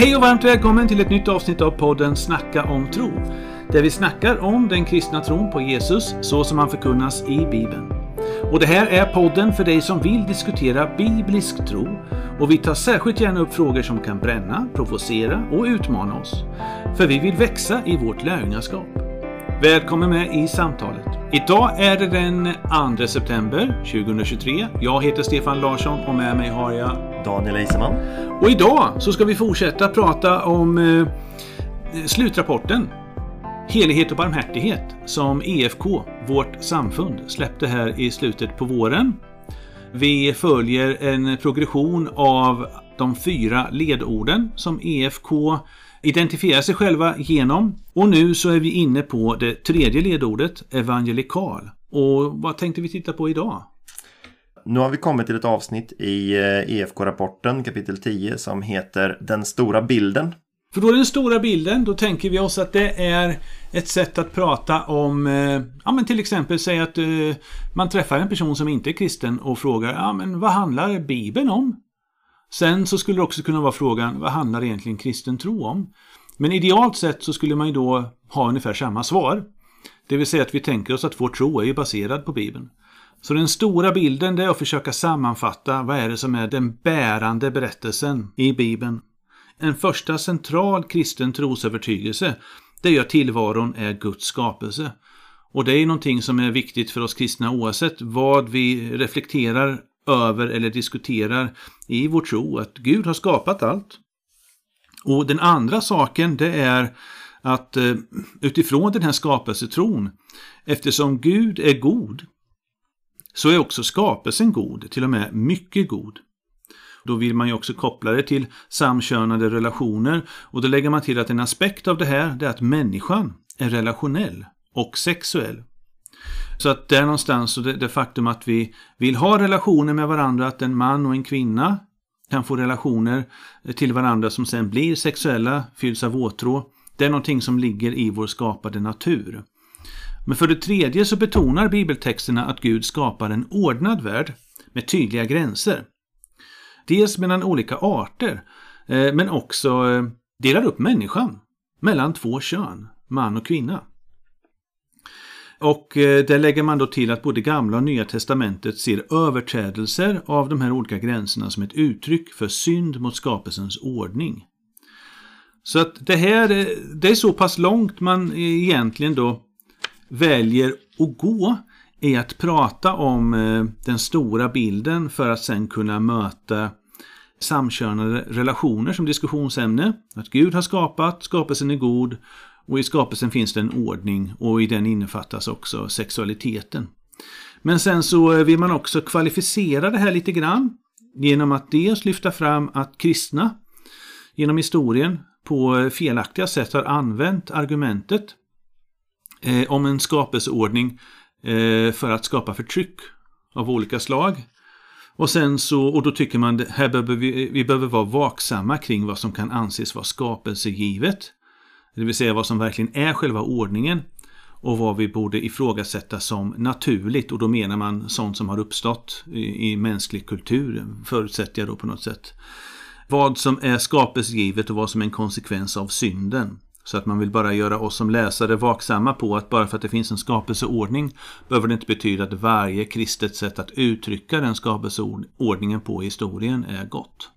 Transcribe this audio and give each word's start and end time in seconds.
Hej 0.00 0.16
och 0.16 0.22
varmt 0.22 0.44
välkommen 0.44 0.88
till 0.88 1.00
ett 1.00 1.10
nytt 1.10 1.28
avsnitt 1.28 1.60
av 1.60 1.70
podden 1.70 2.16
Snacka 2.16 2.64
om 2.64 2.90
tro. 2.90 3.10
Där 3.72 3.82
vi 3.82 3.90
snackar 3.90 4.38
om 4.38 4.68
den 4.68 4.84
kristna 4.84 5.20
tron 5.20 5.50
på 5.50 5.60
Jesus 5.60 6.14
så 6.20 6.44
som 6.44 6.58
han 6.58 6.70
förkunnas 6.70 7.22
i 7.22 7.46
Bibeln. 7.50 7.92
Och 8.52 8.60
det 8.60 8.66
här 8.66 8.86
är 8.86 9.04
podden 9.04 9.52
för 9.52 9.64
dig 9.64 9.80
som 9.80 10.00
vill 10.00 10.24
diskutera 10.26 10.96
biblisk 10.96 11.66
tro. 11.66 11.88
Och 12.40 12.50
vi 12.50 12.58
tar 12.58 12.74
särskilt 12.74 13.20
gärna 13.20 13.40
upp 13.40 13.54
frågor 13.54 13.82
som 13.82 13.98
kan 13.98 14.18
bränna, 14.18 14.66
provocera 14.74 15.42
och 15.52 15.64
utmana 15.64 16.20
oss. 16.20 16.44
För 16.96 17.06
vi 17.06 17.18
vill 17.18 17.34
växa 17.34 17.82
i 17.86 17.96
vårt 17.96 18.24
lärjungaskap. 18.24 18.86
Välkommen 19.62 20.10
med 20.10 20.34
i 20.34 20.48
samtalet. 20.48 21.06
Idag 21.32 21.70
är 21.80 21.98
det 21.98 22.06
den 22.06 22.48
2 22.98 23.06
september 23.06 23.82
2023. 23.92 24.66
Jag 24.80 25.04
heter 25.04 25.22
Stefan 25.22 25.60
Larsson 25.60 26.00
och 26.00 26.14
med 26.14 26.36
mig 26.36 26.48
har 26.48 26.72
jag 26.72 27.09
Daniel 27.24 27.56
Eiseman. 27.56 27.92
Och 28.40 28.50
idag 28.50 28.92
så 28.98 29.12
ska 29.12 29.24
vi 29.24 29.34
fortsätta 29.34 29.88
prata 29.88 30.44
om 30.44 30.78
eh, 30.78 31.06
slutrapporten 32.06 32.88
Helighet 33.70 34.10
och 34.10 34.16
barmhärtighet 34.16 34.96
som 35.06 35.42
EFK, 35.44 36.04
vårt 36.26 36.64
samfund, 36.64 37.20
släppte 37.26 37.66
här 37.66 38.00
i 38.00 38.10
slutet 38.10 38.56
på 38.56 38.64
våren. 38.64 39.12
Vi 39.92 40.32
följer 40.32 41.02
en 41.02 41.36
progression 41.36 42.08
av 42.14 42.66
de 42.98 43.16
fyra 43.16 43.66
ledorden 43.70 44.52
som 44.56 44.80
EFK 44.82 45.58
identifierar 46.02 46.62
sig 46.62 46.74
själva 46.74 47.14
genom. 47.18 47.76
Och 47.94 48.08
nu 48.08 48.34
så 48.34 48.50
är 48.50 48.60
vi 48.60 48.70
inne 48.70 49.02
på 49.02 49.34
det 49.34 49.64
tredje 49.64 50.00
ledordet, 50.00 50.74
evangelikal. 50.74 51.70
Och 51.90 52.42
vad 52.42 52.58
tänkte 52.58 52.80
vi 52.80 52.88
titta 52.88 53.12
på 53.12 53.28
idag? 53.28 53.62
Nu 54.64 54.80
har 54.80 54.90
vi 54.90 54.96
kommit 54.96 55.26
till 55.26 55.36
ett 55.36 55.44
avsnitt 55.44 55.92
i 55.98 56.36
eh, 56.36 56.76
EFK-rapporten 56.76 57.64
kapitel 57.64 57.98
10 57.98 58.38
som 58.38 58.62
heter 58.62 59.18
Den 59.20 59.44
stora 59.44 59.82
bilden. 59.82 60.34
För 60.74 60.80
då 60.80 60.88
är 60.88 60.92
den 60.92 61.06
stora 61.06 61.38
bilden, 61.38 61.84
då 61.84 61.94
tänker 61.94 62.30
vi 62.30 62.38
oss 62.38 62.58
att 62.58 62.72
det 62.72 63.06
är 63.06 63.38
ett 63.72 63.88
sätt 63.88 64.18
att 64.18 64.34
prata 64.34 64.82
om, 64.82 65.26
eh, 65.26 65.62
ja 65.84 65.92
men 65.92 66.04
till 66.04 66.20
exempel 66.20 66.58
säg 66.58 66.78
att 66.78 66.98
eh, 66.98 67.04
man 67.74 67.88
träffar 67.88 68.18
en 68.18 68.28
person 68.28 68.56
som 68.56 68.68
inte 68.68 68.90
är 68.90 68.92
kristen 68.92 69.38
och 69.38 69.58
frågar, 69.58 69.92
ja 69.92 70.12
men 70.12 70.40
vad 70.40 70.50
handlar 70.50 71.00
Bibeln 71.00 71.50
om? 71.50 71.76
Sen 72.52 72.86
så 72.86 72.98
skulle 72.98 73.18
det 73.18 73.22
också 73.22 73.42
kunna 73.42 73.60
vara 73.60 73.72
frågan, 73.72 74.20
vad 74.20 74.30
handlar 74.30 74.64
egentligen 74.64 74.98
kristen 74.98 75.38
tro 75.38 75.64
om? 75.64 75.92
Men 76.36 76.52
idealt 76.52 76.96
sett 76.96 77.22
så 77.22 77.32
skulle 77.32 77.54
man 77.54 77.66
ju 77.66 77.72
då 77.72 78.10
ha 78.28 78.48
ungefär 78.48 78.74
samma 78.74 79.04
svar. 79.04 79.44
Det 80.08 80.16
vill 80.16 80.26
säga 80.26 80.42
att 80.42 80.54
vi 80.54 80.60
tänker 80.60 80.94
oss 80.94 81.04
att 81.04 81.20
vår 81.20 81.28
tro 81.28 81.60
är 81.60 81.64
ju 81.64 81.74
baserad 81.74 82.24
på 82.24 82.32
Bibeln. 82.32 82.70
Så 83.20 83.34
den 83.34 83.48
stora 83.48 83.92
bilden 83.92 84.36
det 84.36 84.44
är 84.44 84.48
att 84.48 84.58
försöka 84.58 84.92
sammanfatta 84.92 85.82
vad 85.82 85.98
är 85.98 86.08
det 86.08 86.16
som 86.16 86.34
är 86.34 86.48
den 86.48 86.76
bärande 86.76 87.50
berättelsen 87.50 88.32
i 88.36 88.52
Bibeln. 88.52 89.00
En 89.58 89.74
första 89.74 90.18
central 90.18 90.84
kristen 90.84 91.32
trosövertygelse 91.32 92.36
det 92.82 92.88
är 92.88 92.92
ju 92.92 92.98
att 92.98 93.10
tillvaron 93.10 93.74
är 93.74 93.92
Guds 93.92 94.24
skapelse. 94.24 94.92
Och 95.52 95.64
det 95.64 95.72
är 95.72 95.86
någonting 95.86 96.22
som 96.22 96.38
är 96.38 96.50
viktigt 96.50 96.90
för 96.90 97.00
oss 97.00 97.14
kristna 97.14 97.50
oavsett 97.50 98.02
vad 98.02 98.48
vi 98.48 98.90
reflekterar 98.98 99.80
över 100.06 100.46
eller 100.46 100.70
diskuterar 100.70 101.56
i 101.88 102.06
vår 102.06 102.20
tro, 102.20 102.58
att 102.58 102.74
Gud 102.78 103.06
har 103.06 103.14
skapat 103.14 103.62
allt. 103.62 103.98
Och 105.04 105.26
den 105.26 105.40
andra 105.40 105.80
saken 105.80 106.36
det 106.36 106.52
är 106.52 106.96
att 107.42 107.76
eh, 107.76 107.94
utifrån 108.40 108.92
den 108.92 109.02
här 109.02 109.12
skapelsetron, 109.12 110.10
eftersom 110.64 111.20
Gud 111.20 111.58
är 111.58 111.78
god, 111.78 112.26
så 113.34 113.48
är 113.48 113.58
också 113.58 113.82
skapelsen 113.82 114.52
god, 114.52 114.90
till 114.90 115.04
och 115.04 115.10
med 115.10 115.34
mycket 115.34 115.88
god. 115.88 116.18
Då 117.04 117.16
vill 117.16 117.34
man 117.34 117.48
ju 117.48 117.52
också 117.52 117.74
koppla 117.74 118.12
det 118.12 118.22
till 118.22 118.46
samkönade 118.68 119.50
relationer 119.50 120.28
och 120.30 120.62
då 120.62 120.68
lägger 120.68 120.90
man 120.90 121.02
till 121.02 121.18
att 121.18 121.30
en 121.30 121.40
aspekt 121.40 121.88
av 121.88 121.98
det 121.98 122.04
här 122.04 122.42
är 122.42 122.48
att 122.48 122.60
människan 122.60 123.34
är 123.58 123.70
relationell 123.70 124.44
och 124.74 124.98
sexuell. 124.98 125.62
Så 126.58 126.68
att 126.68 126.88
där 126.88 127.02
någonstans, 127.02 127.58
och 127.58 127.64
det, 127.64 127.72
det 127.72 127.88
faktum 127.88 128.26
att 128.26 128.48
vi 128.48 128.74
vill 128.98 129.16
ha 129.16 129.38
relationer 129.38 129.92
med 129.92 130.08
varandra, 130.08 130.46
att 130.46 130.62
en 130.62 130.76
man 130.76 131.06
och 131.06 131.12
en 131.12 131.24
kvinna 131.24 131.78
kan 132.30 132.44
få 132.44 132.56
relationer 132.56 133.24
till 133.76 133.92
varandra 133.92 134.30
som 134.30 134.46
sen 134.46 134.70
blir 134.70 134.94
sexuella, 134.94 135.64
fylls 135.76 136.02
av 136.02 136.16
åtrå. 136.16 136.70
Det 136.96 137.04
är 137.04 137.10
någonting 137.10 137.42
som 137.42 137.58
ligger 137.58 137.98
i 137.98 138.10
vår 138.10 138.26
skapade 138.26 138.80
natur. 138.80 139.44
Men 140.26 140.36
för 140.36 140.46
det 140.46 140.56
tredje 140.56 141.04
så 141.04 141.16
betonar 141.16 141.68
bibeltexterna 141.68 142.44
att 142.44 142.60
Gud 142.60 142.84
skapar 142.84 143.30
en 143.30 143.46
ordnad 143.50 144.02
värld 144.02 144.32
med 144.72 144.88
tydliga 144.88 145.24
gränser. 145.24 145.84
Dels 146.86 147.18
mellan 147.18 147.42
olika 147.42 147.76
arter, 147.76 148.42
eh, 148.88 149.14
men 149.14 149.28
också 149.28 149.68
eh, 149.68 150.04
delar 150.38 150.64
upp 150.64 150.78
människan 150.78 151.38
mellan 151.80 152.12
två 152.12 152.40
kön, 152.40 152.88
man 153.08 153.36
och 153.36 153.46
kvinna. 153.46 153.82
Och 155.58 155.96
eh, 155.96 156.24
där 156.24 156.38
lägger 156.38 156.62
man 156.62 156.78
då 156.78 156.86
till 156.86 157.10
att 157.10 157.22
både 157.22 157.40
gamla 157.40 157.76
och 157.76 157.82
nya 157.82 158.04
testamentet 158.04 158.78
ser 158.78 159.26
överträdelser 159.26 160.22
av 160.26 160.48
de 160.48 160.60
här 160.60 160.72
olika 160.72 160.98
gränserna 160.98 161.50
som 161.50 161.62
ett 161.62 161.72
uttryck 161.74 162.32
för 162.32 162.48
synd 162.48 163.00
mot 163.00 163.16
skapelsens 163.16 163.78
ordning. 163.82 164.44
Så 165.62 165.78
att 165.78 166.06
det 166.06 166.16
här 166.16 166.48
det 166.94 167.08
är 167.08 167.14
så 167.14 167.32
pass 167.32 167.58
långt 167.58 168.00
man 168.00 168.32
egentligen 168.32 169.14
då 169.14 169.46
väljer 170.10 170.74
att 170.98 171.18
gå 171.18 171.58
är 172.00 172.18
att 172.18 172.38
prata 172.38 172.94
om 172.94 173.34
eh, 173.34 173.64
den 173.84 173.98
stora 173.98 174.48
bilden 174.48 175.10
för 175.10 175.30
att 175.30 175.40
sen 175.40 175.68
kunna 175.68 176.00
möta 176.00 176.70
samkönade 177.40 178.24
relationer 178.28 178.92
som 178.92 179.06
diskussionsämne. 179.06 179.92
Att 180.14 180.30
Gud 180.30 180.54
har 180.54 180.62
skapat, 180.62 181.22
skapelsen 181.22 181.70
är 181.70 181.76
god 181.76 182.16
och 182.66 182.78
i 182.78 182.82
skapelsen 182.82 183.30
finns 183.30 183.52
det 183.52 183.60
en 183.60 183.86
ordning 183.86 184.32
och 184.38 184.62
i 184.62 184.66
den 184.66 184.86
innefattas 184.86 185.48
också 185.48 185.88
sexualiteten. 185.88 186.88
Men 187.62 187.80
sen 187.80 188.02
så 188.02 188.32
eh, 188.32 188.44
vill 188.44 188.58
man 188.58 188.70
också 188.70 189.00
kvalificera 189.00 189.90
det 189.90 189.98
här 189.98 190.12
lite 190.12 190.32
grann 190.32 190.70
genom 191.14 191.52
att 191.52 191.70
dels 191.70 192.04
lyfta 192.04 192.32
fram 192.32 192.70
att 192.74 192.98
kristna 192.98 193.50
genom 194.34 194.56
historien 194.56 195.18
på 195.44 195.78
eh, 195.78 195.90
felaktiga 195.90 196.46
sätt 196.46 196.72
har 196.72 196.84
använt 196.84 197.50
argumentet 197.50 198.36
eh, 199.42 199.70
om 199.72 199.86
en 199.86 200.00
skapelseordning 200.00 200.98
eh, 201.42 201.92
för 201.92 202.10
att 202.10 202.24
skapa 202.24 202.54
förtryck 202.54 203.00
av 203.54 203.70
olika 203.70 204.00
slag. 204.00 204.46
Och 205.16 205.30
sen 205.30 205.58
så, 205.58 205.86
och 205.86 206.02
då 206.02 206.10
tycker 206.10 206.38
man 206.38 206.64
här 206.68 206.88
behöver 206.88 207.16
vi, 207.16 207.50
vi 207.52 207.64
behöver 207.64 207.86
vara 207.86 208.04
vaksamma 208.04 208.78
kring 208.78 209.06
vad 209.06 209.18
som 209.18 209.32
kan 209.32 209.50
anses 209.50 209.94
vara 209.94 210.04
skapelsegivet. 210.04 211.32
Det 211.94 212.04
vill 212.04 212.14
säga 212.14 212.34
vad 212.34 212.46
som 212.46 212.58
verkligen 212.58 212.96
är 212.96 213.12
själva 213.12 213.40
ordningen 213.40 214.02
och 214.60 214.78
vad 214.78 214.96
vi 214.96 215.08
borde 215.08 215.44
ifrågasätta 215.44 216.20
som 216.20 216.54
naturligt 216.58 217.32
och 217.32 217.38
då 217.38 217.48
menar 217.48 217.76
man 217.76 218.08
sånt 218.08 218.36
som 218.36 218.48
har 218.48 218.58
uppstått 218.58 219.24
i, 219.32 219.72
i 219.72 219.76
mänsklig 219.76 220.26
kultur, 220.26 220.86
förutsätter 221.04 221.62
jag 221.62 221.68
då 221.68 221.76
på 221.76 221.86
något 221.86 222.02
sätt. 222.02 222.34
Vad 223.08 223.38
som 223.38 223.58
är 223.62 223.78
skapelsegivet 223.78 224.70
och 224.70 224.76
vad 224.76 224.90
som 224.90 225.00
är 225.00 225.04
en 225.04 225.10
konsekvens 225.10 225.76
av 225.76 225.86
synden. 225.86 226.58
Så 226.90 226.96
att 226.96 227.06
man 227.06 227.18
vill 227.18 227.30
bara 227.30 227.54
göra 227.54 227.78
oss 227.78 227.96
som 227.96 228.10
läsare 228.10 228.56
vaksamma 228.56 229.12
på 229.12 229.36
att 229.36 229.50
bara 229.50 229.66
för 229.66 229.76
att 229.76 229.82
det 229.82 229.88
finns 229.88 230.10
en 230.10 230.18
skapelseordning 230.18 231.16
behöver 231.48 231.68
det 231.68 231.74
inte 231.74 231.86
betyda 231.86 232.24
att 232.24 232.32
varje 232.32 232.84
kristet 232.84 233.36
sätt 233.36 233.58
att 233.58 233.70
uttrycka 233.70 234.40
den 234.40 234.54
skapelseordningen 234.54 235.80
på 235.80 236.00
historien 236.00 236.64
är 236.64 236.84
gott. 236.84 237.30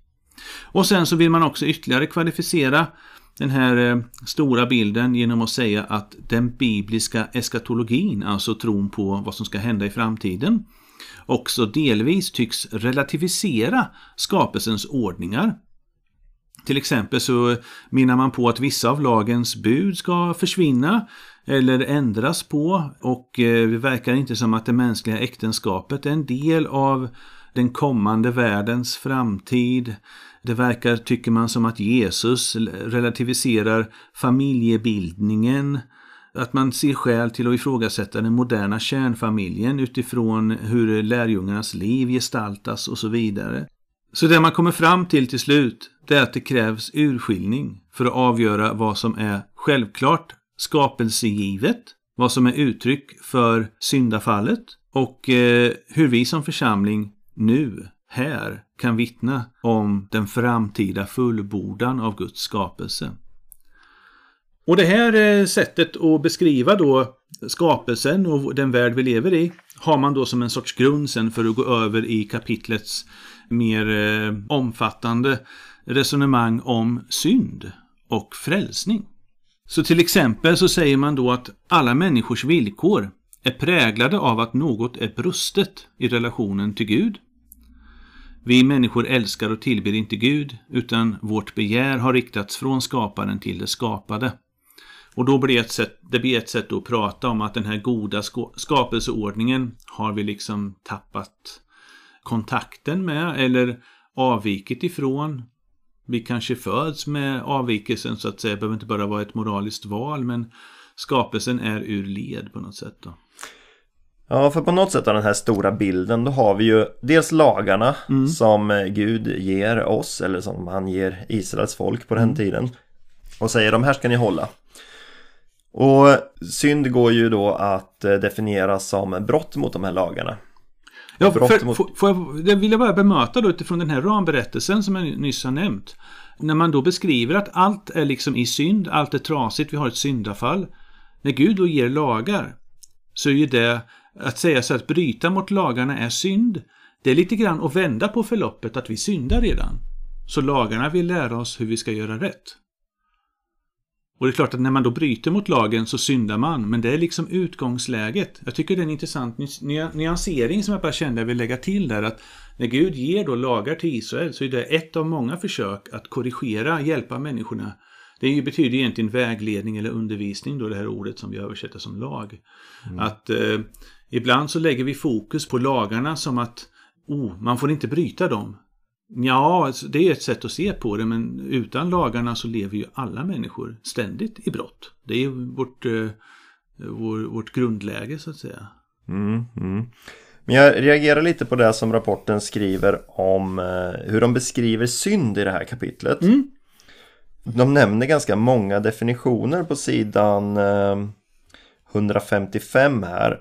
Och 0.61 0.85
sen 0.85 1.05
så 1.05 1.15
vill 1.15 1.29
man 1.29 1.43
också 1.43 1.65
ytterligare 1.65 2.07
kvalificera 2.07 2.87
den 3.37 3.49
här 3.49 3.77
eh, 3.77 3.97
stora 4.25 4.65
bilden 4.65 5.15
genom 5.15 5.41
att 5.41 5.49
säga 5.49 5.83
att 5.83 6.15
den 6.29 6.55
bibliska 6.55 7.25
eskatologin, 7.33 8.23
alltså 8.23 8.55
tron 8.55 8.89
på 8.89 9.15
vad 9.25 9.35
som 9.35 9.45
ska 9.45 9.57
hända 9.57 9.85
i 9.85 9.89
framtiden, 9.89 10.65
också 11.25 11.65
delvis 11.65 12.31
tycks 12.31 12.65
relativisera 12.65 13.85
skapelsens 14.15 14.85
ordningar 14.85 15.55
till 16.65 16.77
exempel 16.77 17.21
så 17.21 17.55
minnar 17.89 18.15
man 18.15 18.31
på 18.31 18.49
att 18.49 18.59
vissa 18.59 18.89
av 18.89 19.01
lagens 19.01 19.55
bud 19.55 19.97
ska 19.97 20.33
försvinna 20.33 21.07
eller 21.45 21.79
ändras 21.79 22.43
på 22.43 22.91
och 23.01 23.39
eh, 23.39 23.69
det 23.69 23.77
verkar 23.77 24.13
inte 24.13 24.35
som 24.35 24.53
att 24.53 24.65
det 24.65 24.73
mänskliga 24.73 25.19
äktenskapet 25.19 26.05
är 26.05 26.09
en 26.09 26.25
del 26.25 26.67
av 26.67 27.09
den 27.53 27.69
kommande 27.69 28.31
världens 28.31 28.97
framtid. 28.97 29.95
Det 30.43 30.53
verkar, 30.53 30.97
tycker 30.97 31.31
man, 31.31 31.49
som 31.49 31.65
att 31.65 31.79
Jesus 31.79 32.55
relativiserar 32.85 33.89
familjebildningen. 34.15 35.79
Att 36.33 36.53
man 36.53 36.71
ser 36.71 36.93
skäl 36.93 37.31
till 37.31 37.47
att 37.47 37.55
ifrågasätta 37.55 38.21
den 38.21 38.33
moderna 38.33 38.79
kärnfamiljen 38.79 39.79
utifrån 39.79 40.51
hur 40.51 41.03
lärjungarnas 41.03 41.73
liv 41.73 42.07
gestaltas 42.07 42.87
och 42.87 42.97
så 42.97 43.07
vidare. 43.07 43.67
Så 44.13 44.27
det 44.27 44.39
man 44.39 44.51
kommer 44.51 44.71
fram 44.71 45.05
till 45.05 45.27
till 45.27 45.39
slut, 45.39 45.89
det 46.07 46.15
är 46.15 46.23
att 46.23 46.33
det 46.33 46.39
krävs 46.39 46.91
urskiljning 46.93 47.81
för 47.93 48.05
att 48.05 48.13
avgöra 48.13 48.73
vad 48.73 48.97
som 48.97 49.17
är 49.17 49.41
självklart 49.55 50.33
skapelsegivet, 50.57 51.83
vad 52.15 52.31
som 52.31 52.47
är 52.47 52.53
uttryck 52.53 53.21
för 53.21 53.67
syndafallet 53.79 54.63
och 54.93 55.29
eh, 55.29 55.71
hur 55.87 56.07
vi 56.07 56.25
som 56.25 56.43
församling 56.43 57.11
nu, 57.35 57.87
här 58.07 58.63
kan 58.79 58.95
vittna 58.95 59.45
om 59.63 60.07
den 60.11 60.27
framtida 60.27 61.05
fullbordan 61.05 61.99
av 61.99 62.15
Guds 62.15 62.41
skapelse. 62.41 63.11
Och 64.67 64.77
det 64.77 64.85
här 64.85 65.13
eh, 65.13 65.45
sättet 65.45 66.01
att 66.01 66.21
beskriva 66.21 66.75
då 66.75 67.15
skapelsen 67.47 68.25
och 68.25 68.55
den 68.55 68.71
värld 68.71 68.93
vi 68.93 69.03
lever 69.03 69.33
i 69.33 69.51
har 69.75 69.97
man 69.97 70.13
då 70.13 70.25
som 70.25 70.41
en 70.41 70.49
sorts 70.49 70.73
grund 70.73 71.09
sen 71.09 71.31
för 71.31 71.45
att 71.45 71.55
gå 71.55 71.65
över 71.65 72.05
i 72.05 72.23
kapitlets 72.23 73.05
mer 73.57 73.89
eh, 73.89 74.33
omfattande 74.49 75.39
resonemang 75.85 76.59
om 76.59 77.05
synd 77.09 77.71
och 78.09 78.35
frälsning. 78.35 79.05
Så 79.65 79.83
till 79.83 79.99
exempel 79.99 80.57
så 80.57 80.69
säger 80.69 80.97
man 80.97 81.15
då 81.15 81.31
att 81.31 81.49
alla 81.69 81.93
människors 81.93 82.43
villkor 82.43 83.11
är 83.43 83.51
präglade 83.51 84.19
av 84.19 84.39
att 84.39 84.53
något 84.53 84.97
är 84.97 85.13
brustet 85.15 85.87
i 85.97 86.07
relationen 86.07 86.73
till 86.73 86.85
Gud. 86.85 87.17
Vi 88.45 88.63
människor 88.63 89.07
älskar 89.07 89.49
och 89.49 89.61
tillber 89.61 89.93
inte 89.93 90.15
Gud, 90.15 90.57
utan 90.69 91.15
vårt 91.21 91.55
begär 91.55 91.97
har 91.97 92.13
riktats 92.13 92.57
från 92.57 92.81
skaparen 92.81 93.39
till 93.39 93.59
det 93.59 93.67
skapade. 93.67 94.33
Och 95.15 95.25
då 95.25 95.37
blir 95.37 95.59
ett 95.59 95.71
sätt, 95.71 95.99
det 96.11 96.19
blir 96.19 96.37
ett 96.37 96.49
sätt 96.49 96.73
att 96.73 96.83
prata 96.83 97.29
om 97.29 97.41
att 97.41 97.53
den 97.53 97.65
här 97.65 97.77
goda 97.77 98.21
skapelseordningen 98.55 99.75
har 99.85 100.13
vi 100.13 100.23
liksom 100.23 100.75
tappat 100.83 101.61
kontakten 102.23 103.05
med 103.05 103.45
eller 103.45 103.79
avvikit 104.15 104.83
ifrån. 104.83 105.43
Vi 106.07 106.19
kanske 106.19 106.55
föds 106.55 107.07
med 107.07 107.41
avvikelsen 107.43 108.17
så 108.17 108.27
att 108.27 108.41
säga, 108.41 108.53
det 108.53 108.59
behöver 108.59 108.73
inte 108.73 108.85
bara 108.85 109.05
vara 109.05 109.21
ett 109.21 109.33
moraliskt 109.33 109.85
val 109.85 110.23
men 110.23 110.51
skapelsen 110.95 111.59
är 111.59 111.79
ur 111.79 112.05
led 112.05 112.53
på 112.53 112.59
något 112.59 112.75
sätt. 112.75 112.97
Då. 112.99 113.13
Ja, 114.27 114.51
för 114.51 114.61
på 114.61 114.71
något 114.71 114.91
sätt 114.91 115.07
av 115.07 115.13
den 115.13 115.23
här 115.23 115.33
stora 115.33 115.71
bilden 115.71 116.23
då 116.23 116.31
har 116.31 116.55
vi 116.55 116.63
ju 116.63 116.85
dels 117.01 117.31
lagarna 117.31 117.95
mm. 118.09 118.27
som 118.27 118.87
Gud 118.89 119.27
ger 119.27 119.83
oss 119.83 120.21
eller 120.21 120.41
som 120.41 120.67
han 120.67 120.87
ger 120.87 121.25
Israels 121.29 121.75
folk 121.75 122.07
på 122.07 122.15
den 122.15 122.23
mm. 122.23 122.35
tiden 122.35 122.69
och 123.39 123.51
säger 123.51 123.71
de 123.71 123.83
här 123.83 123.93
ska 123.93 124.09
ni 124.09 124.15
hålla. 124.15 124.47
Och 125.71 126.07
synd 126.51 126.91
går 126.91 127.11
ju 127.11 127.29
då 127.29 127.51
att 127.51 128.03
eh, 128.03 128.13
definiera 128.13 128.79
som 128.79 129.25
brott 129.27 129.55
mot 129.55 129.73
de 129.73 129.83
här 129.83 129.91
lagarna. 129.91 130.37
Ja, 131.23 131.47
för, 131.47 131.65
mot... 131.65 131.77
får, 131.77 132.09
jag, 132.09 132.45
det 132.45 132.55
vill 132.55 132.71
jag 132.71 132.79
bara 132.79 132.93
bemöta 132.93 133.41
då 133.41 133.49
utifrån 133.49 133.79
den 133.79 133.89
här 133.89 134.01
ramberättelsen 134.01 134.83
som 134.83 134.95
jag 134.95 135.17
nyss 135.19 135.43
har 135.43 135.51
nämnt. 135.51 135.95
När 136.39 136.55
man 136.55 136.71
då 136.71 136.81
beskriver 136.81 137.35
att 137.35 137.49
allt 137.53 137.89
är 137.89 138.05
liksom 138.05 138.35
i 138.35 138.45
synd, 138.45 138.87
allt 138.87 139.13
är 139.13 139.19
trasigt, 139.19 139.73
vi 139.73 139.77
har 139.77 139.87
ett 139.87 139.95
syndafall. 139.95 140.67
När 141.21 141.31
Gud 141.31 141.55
då 141.55 141.67
ger 141.67 141.89
lagar 141.89 142.55
så 143.13 143.29
är 143.29 143.33
ju 143.33 143.45
det 143.45 143.81
att 144.19 144.39
säga 144.39 144.61
så 144.61 144.75
att 144.75 144.87
bryta 144.87 145.29
mot 145.29 145.51
lagarna 145.51 145.97
är 145.97 146.09
synd. 146.09 146.61
Det 147.03 147.11
är 147.11 147.15
lite 147.15 147.35
grann 147.35 147.63
att 147.63 147.75
vända 147.75 148.07
på 148.07 148.23
förloppet 148.23 148.77
att 148.77 148.89
vi 148.89 148.97
syndar 148.97 149.41
redan. 149.41 149.79
Så 150.27 150.41
lagarna 150.41 150.89
vill 150.89 151.07
lära 151.07 151.37
oss 151.37 151.61
hur 151.61 151.65
vi 151.65 151.77
ska 151.77 151.91
göra 151.91 152.19
rätt. 152.19 152.57
Och 154.23 154.27
det 154.27 154.31
är 154.31 154.35
klart 154.35 154.53
att 154.53 154.59
när 154.59 154.71
man 154.71 154.83
då 154.83 154.91
bryter 154.91 155.31
mot 155.31 155.49
lagen 155.49 155.85
så 155.85 155.97
syndar 155.97 156.37
man, 156.37 156.69
men 156.69 156.81
det 156.81 156.89
är 156.89 156.97
liksom 156.97 157.27
utgångsläget. 157.27 158.41
Jag 158.45 158.55
tycker 158.55 158.75
det 158.75 158.81
är 158.81 158.83
en 158.83 158.89
intressant 158.89 159.37
nyansering 159.93 160.63
som 160.63 160.71
jag 160.71 160.81
bara 160.81 160.91
kände 160.91 161.21
jag 161.21 161.25
vill 161.25 161.37
lägga 161.37 161.57
till 161.57 161.87
där. 161.87 162.03
Att 162.03 162.21
när 162.57 162.67
Gud 162.67 162.95
ger 162.95 163.25
då 163.25 163.35
lagar 163.35 163.75
till 163.75 163.95
Israel 163.95 164.33
så 164.33 164.43
är 164.43 164.49
det 164.49 164.63
ett 164.63 164.95
av 164.95 165.05
många 165.05 165.37
försök 165.37 165.93
att 165.93 166.09
korrigera, 166.09 166.81
hjälpa 166.81 167.19
människorna. 167.19 167.71
Det 168.19 168.41
betyder 168.41 168.77
egentligen 168.77 169.09
vägledning 169.09 169.77
eller 169.77 169.89
undervisning 169.89 170.57
då 170.57 170.69
det 170.69 170.75
här 170.75 170.87
ordet 170.87 171.19
som 171.19 171.31
vi 171.31 171.37
översätter 171.37 171.79
som 171.79 171.99
lag. 171.99 172.39
Mm. 172.87 172.99
Att 172.99 173.29
eh, 173.29 173.59
ibland 174.09 174.51
så 174.51 174.59
lägger 174.59 174.83
vi 174.83 174.93
fokus 174.93 175.47
på 175.47 175.57
lagarna 175.57 176.15
som 176.15 176.37
att 176.37 176.65
oh, 177.07 177.41
man 177.41 177.57
får 177.57 177.71
inte 177.71 177.87
bryta 177.87 178.27
dem. 178.27 178.57
Ja, 179.15 179.65
alltså, 179.65 179.87
det 179.87 180.07
är 180.07 180.11
ett 180.11 180.21
sätt 180.21 180.45
att 180.45 180.51
se 180.51 180.73
på 180.73 180.97
det 180.97 181.05
men 181.05 181.47
utan 181.49 181.89
lagarna 181.89 182.35
så 182.35 182.47
lever 182.47 182.77
ju 182.77 182.85
alla 182.93 183.25
människor 183.25 183.77
ständigt 183.83 184.47
i 184.47 184.51
brott. 184.51 184.91
Det 185.03 185.23
är 185.23 185.27
vårt, 185.55 185.85
eh, 185.85 186.07
vår, 186.77 187.19
vårt 187.19 187.53
grundläge 187.53 188.19
så 188.19 188.29
att 188.29 188.35
säga. 188.35 188.67
Mm, 189.07 189.45
mm. 189.57 189.85
Men 190.45 190.55
jag 190.55 190.83
reagerar 190.83 191.21
lite 191.21 191.45
på 191.45 191.55
det 191.55 191.73
som 191.73 191.93
rapporten 191.93 192.41
skriver 192.41 193.19
om 193.19 193.59
eh, 193.59 194.11
hur 194.11 194.21
de 194.21 194.33
beskriver 194.33 194.85
synd 194.85 195.37
i 195.37 195.43
det 195.43 195.51
här 195.51 195.63
kapitlet. 195.63 196.21
Mm. 196.21 196.51
De 197.43 197.73
nämner 197.73 198.05
ganska 198.05 198.35
många 198.35 198.79
definitioner 198.79 199.63
på 199.63 199.75
sidan 199.75 200.57
eh, 200.57 201.07
155 201.93 203.03
här. 203.03 203.39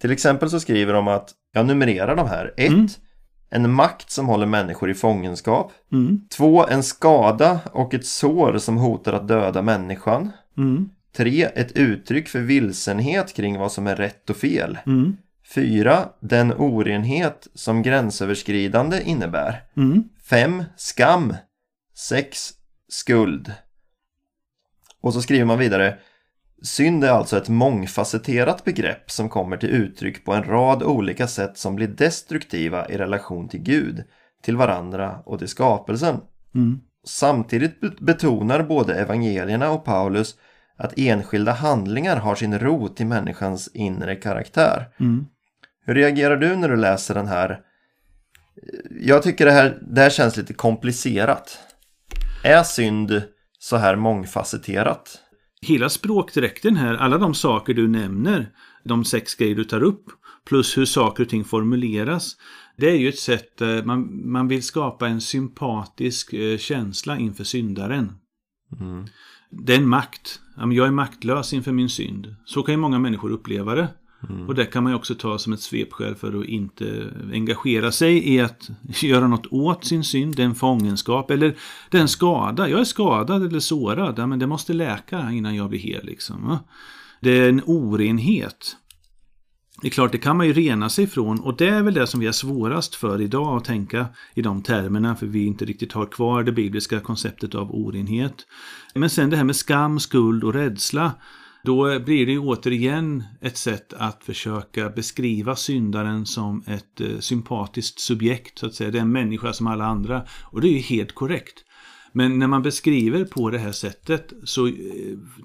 Till 0.00 0.10
exempel 0.10 0.50
så 0.50 0.60
skriver 0.60 0.92
de 0.92 1.08
att, 1.08 1.30
jag 1.52 1.66
numrerar 1.66 2.16
de 2.16 2.28
här. 2.28 2.54
1. 2.56 2.72
En 3.54 3.72
makt 3.72 4.10
som 4.10 4.26
håller 4.26 4.46
människor 4.46 4.90
i 4.90 4.94
fångenskap. 4.94 5.72
Mm. 5.92 6.20
Två, 6.36 6.66
en 6.66 6.82
skada 6.82 7.60
och 7.72 7.94
ett 7.94 8.06
sår 8.06 8.58
som 8.58 8.76
hotar 8.76 9.12
att 9.12 9.28
döda 9.28 9.62
människan. 9.62 10.30
Mm. 10.58 10.88
Tre, 11.16 11.42
ett 11.54 11.72
uttryck 11.72 12.28
för 12.28 12.40
vilsenhet 12.40 13.32
kring 13.32 13.58
vad 13.58 13.72
som 13.72 13.86
är 13.86 13.96
rätt 13.96 14.30
och 14.30 14.36
fel. 14.36 14.78
Mm. 14.86 15.16
Fyra, 15.54 16.08
den 16.20 16.52
orenhet 16.52 17.48
som 17.54 17.82
gränsöverskridande 17.82 19.02
innebär. 19.02 19.62
Mm. 19.76 20.04
Fem, 20.30 20.64
skam. 20.76 21.34
Sex, 21.94 22.50
skuld. 22.88 23.52
Och 25.00 25.14
så 25.14 25.22
skriver 25.22 25.44
man 25.44 25.58
vidare 25.58 25.98
Synd 26.62 27.04
är 27.04 27.10
alltså 27.10 27.36
ett 27.36 27.48
mångfacetterat 27.48 28.64
begrepp 28.64 29.10
som 29.10 29.28
kommer 29.28 29.56
till 29.56 29.70
uttryck 29.70 30.24
på 30.24 30.32
en 30.32 30.44
rad 30.44 30.82
olika 30.82 31.26
sätt 31.26 31.58
som 31.58 31.76
blir 31.76 31.88
destruktiva 31.88 32.88
i 32.88 32.96
relation 32.96 33.48
till 33.48 33.60
Gud, 33.62 34.04
till 34.42 34.56
varandra 34.56 35.18
och 35.24 35.38
till 35.38 35.48
skapelsen. 35.48 36.20
Mm. 36.54 36.80
Samtidigt 37.06 38.00
betonar 38.00 38.62
både 38.62 38.94
evangelierna 38.94 39.70
och 39.70 39.84
Paulus 39.84 40.36
att 40.76 40.98
enskilda 40.98 41.52
handlingar 41.52 42.16
har 42.16 42.34
sin 42.34 42.58
rot 42.58 43.00
i 43.00 43.04
människans 43.04 43.70
inre 43.74 44.16
karaktär. 44.16 44.88
Mm. 45.00 45.26
Hur 45.84 45.94
reagerar 45.94 46.36
du 46.36 46.56
när 46.56 46.68
du 46.68 46.76
läser 46.76 47.14
den 47.14 47.28
här? 47.28 47.60
Jag 49.00 49.22
tycker 49.22 49.46
det 49.46 49.52
här, 49.52 49.78
det 49.80 50.00
här 50.00 50.10
känns 50.10 50.36
lite 50.36 50.54
komplicerat. 50.54 51.58
Är 52.44 52.62
synd 52.62 53.22
så 53.58 53.76
här 53.76 53.96
mångfacetterat? 53.96 55.21
Hela 55.62 55.88
språkdräkten 55.88 56.76
här, 56.76 56.94
alla 56.94 57.18
de 57.18 57.34
saker 57.34 57.74
du 57.74 57.88
nämner, 57.88 58.50
de 58.84 59.04
sex 59.04 59.34
grejer 59.34 59.54
du 59.54 59.64
tar 59.64 59.82
upp, 59.82 60.04
plus 60.44 60.78
hur 60.78 60.84
saker 60.84 61.22
och 61.22 61.28
ting 61.28 61.44
formuleras. 61.44 62.36
Det 62.76 62.90
är 62.90 62.96
ju 62.96 63.08
ett 63.08 63.18
sätt, 63.18 63.60
eh, 63.60 63.84
man, 63.84 64.30
man 64.30 64.48
vill 64.48 64.62
skapa 64.62 65.08
en 65.08 65.20
sympatisk 65.20 66.32
eh, 66.32 66.58
känsla 66.58 67.18
inför 67.18 67.44
syndaren. 67.44 68.12
Mm. 68.80 69.06
Det 69.50 69.74
är 69.74 69.78
en 69.78 69.88
makt. 69.88 70.40
Jag 70.56 70.86
är 70.86 70.90
maktlös 70.90 71.52
inför 71.52 71.72
min 71.72 71.88
synd. 71.88 72.34
Så 72.44 72.62
kan 72.62 72.72
ju 72.72 72.78
många 72.78 72.98
människor 72.98 73.30
uppleva 73.30 73.74
det. 73.74 73.88
Mm. 74.28 74.48
Och 74.48 74.54
det 74.54 74.64
kan 74.64 74.82
man 74.82 74.92
ju 74.92 74.96
också 74.96 75.14
ta 75.14 75.38
som 75.38 75.52
ett 75.52 75.60
svepskäl 75.60 76.14
för 76.14 76.40
att 76.40 76.44
inte 76.46 77.10
engagera 77.32 77.92
sig 77.92 78.34
i 78.34 78.40
att 78.40 78.70
göra 79.02 79.28
något 79.28 79.46
åt 79.50 79.84
sin 79.84 80.04
synd, 80.04 80.36
den 80.36 80.54
fångenskap 80.54 81.30
eller 81.30 81.56
den 81.90 82.08
skada. 82.08 82.68
Jag 82.68 82.80
är 82.80 82.84
skadad 82.84 83.46
eller 83.46 83.60
sårad, 83.60 84.14
ja, 84.18 84.26
men 84.26 84.38
det 84.38 84.46
måste 84.46 84.72
läka 84.72 85.30
innan 85.30 85.56
jag 85.56 85.68
blir 85.68 85.80
hel. 85.80 86.06
Liksom. 86.06 86.58
Det 87.20 87.30
är 87.30 87.48
en 87.48 87.62
orenhet. 87.66 88.76
Det 89.82 89.88
är 89.88 89.90
klart, 89.90 90.12
det 90.12 90.18
kan 90.18 90.36
man 90.36 90.46
ju 90.46 90.52
rena 90.52 90.88
sig 90.88 91.04
ifrån 91.04 91.40
och 91.40 91.56
det 91.56 91.68
är 91.68 91.82
väl 91.82 91.94
det 91.94 92.06
som 92.06 92.20
vi 92.20 92.26
är 92.26 92.32
svårast 92.32 92.94
för 92.94 93.20
idag 93.20 93.56
att 93.56 93.64
tänka 93.64 94.06
i 94.34 94.42
de 94.42 94.62
termerna 94.62 95.16
för 95.16 95.26
vi 95.26 95.46
inte 95.46 95.64
riktigt 95.64 95.92
har 95.92 96.06
kvar 96.06 96.42
det 96.42 96.52
bibliska 96.52 97.00
konceptet 97.00 97.54
av 97.54 97.74
orenhet. 97.74 98.34
Men 98.94 99.10
sen 99.10 99.30
det 99.30 99.36
här 99.36 99.44
med 99.44 99.56
skam, 99.56 100.00
skuld 100.00 100.44
och 100.44 100.54
rädsla 100.54 101.12
då 101.64 101.98
blir 101.98 102.26
det 102.26 102.38
återigen 102.38 103.24
ett 103.40 103.56
sätt 103.56 103.92
att 103.92 104.24
försöka 104.24 104.90
beskriva 104.90 105.56
syndaren 105.56 106.26
som 106.26 106.64
ett 106.66 107.00
eh, 107.00 107.18
sympatiskt 107.20 108.00
subjekt, 108.00 108.58
så 108.58 108.66
att 108.66 108.74
säga. 108.74 108.90
Det 108.90 108.98
är 108.98 109.02
en 109.02 109.12
människa 109.12 109.52
som 109.52 109.66
alla 109.66 109.84
andra. 109.84 110.22
Och 110.44 110.60
det 110.60 110.68
är 110.68 110.72
ju 110.72 110.78
helt 110.78 111.14
korrekt. 111.14 111.64
Men 112.12 112.38
när 112.38 112.46
man 112.46 112.62
beskriver 112.62 113.24
på 113.24 113.50
det 113.50 113.58
här 113.58 113.72
sättet 113.72 114.32
så 114.44 114.66
eh, 114.66 114.74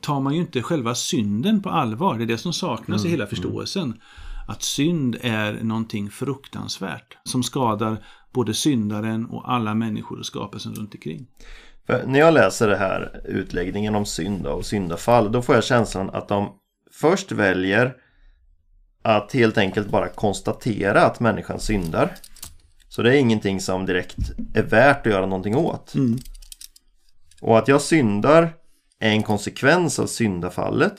tar 0.02 0.20
man 0.20 0.34
ju 0.34 0.42
inte 0.42 0.62
själva 0.62 0.96
synden 0.96 1.62
på 1.62 1.70
allvar. 1.70 2.18
Det 2.18 2.24
är 2.24 2.28
det 2.28 2.38
som 2.38 2.54
saknas 2.54 3.02
mm, 3.02 3.08
i 3.08 3.12
hela 3.12 3.24
mm. 3.24 3.30
förståelsen. 3.30 4.02
Att 4.48 4.64
synd 4.64 5.18
är 5.22 5.64
någonting 5.64 6.10
fruktansvärt 6.10 7.18
som 7.24 7.44
skadar 7.44 8.06
både 8.34 8.54
syndaren 8.54 9.26
och 9.26 9.52
alla 9.52 9.76
människor 9.76 10.20
och 10.20 10.26
skapelsen 10.26 10.74
runt 10.74 10.94
omkring. 10.94 11.28
För 11.88 12.06
när 12.06 12.20
jag 12.20 12.34
läser 12.34 12.68
det 12.68 12.78
här 12.78 13.22
utläggningen 13.26 13.96
om 13.96 14.06
synd 14.06 14.48
och 14.48 14.66
syndafall 14.66 15.32
då 15.32 15.42
får 15.42 15.56
jag 15.56 15.64
känslan 15.64 16.10
att 16.10 16.28
de 16.28 16.50
först 16.92 17.32
väljer 17.32 17.96
att 19.02 19.34
helt 19.34 19.58
enkelt 19.58 19.90
bara 19.90 20.10
konstatera 20.10 21.02
att 21.06 21.20
människan 21.20 21.60
syndar. 21.60 22.16
Så 22.90 23.02
det 23.02 23.16
är 23.16 23.20
ingenting 23.20 23.62
som 23.62 23.86
direkt 23.86 24.18
är 24.54 24.64
värt 24.64 25.08
att 25.08 25.14
göra 25.14 25.26
någonting 25.26 25.56
åt. 25.56 25.96
Mm. 25.96 26.20
Och 27.42 27.58
att 27.58 27.68
jag 27.68 27.82
syndar 27.82 28.54
är 29.00 29.10
en 29.10 29.24
konsekvens 29.24 30.00
av 30.00 30.08
syndafallet. 30.08 30.96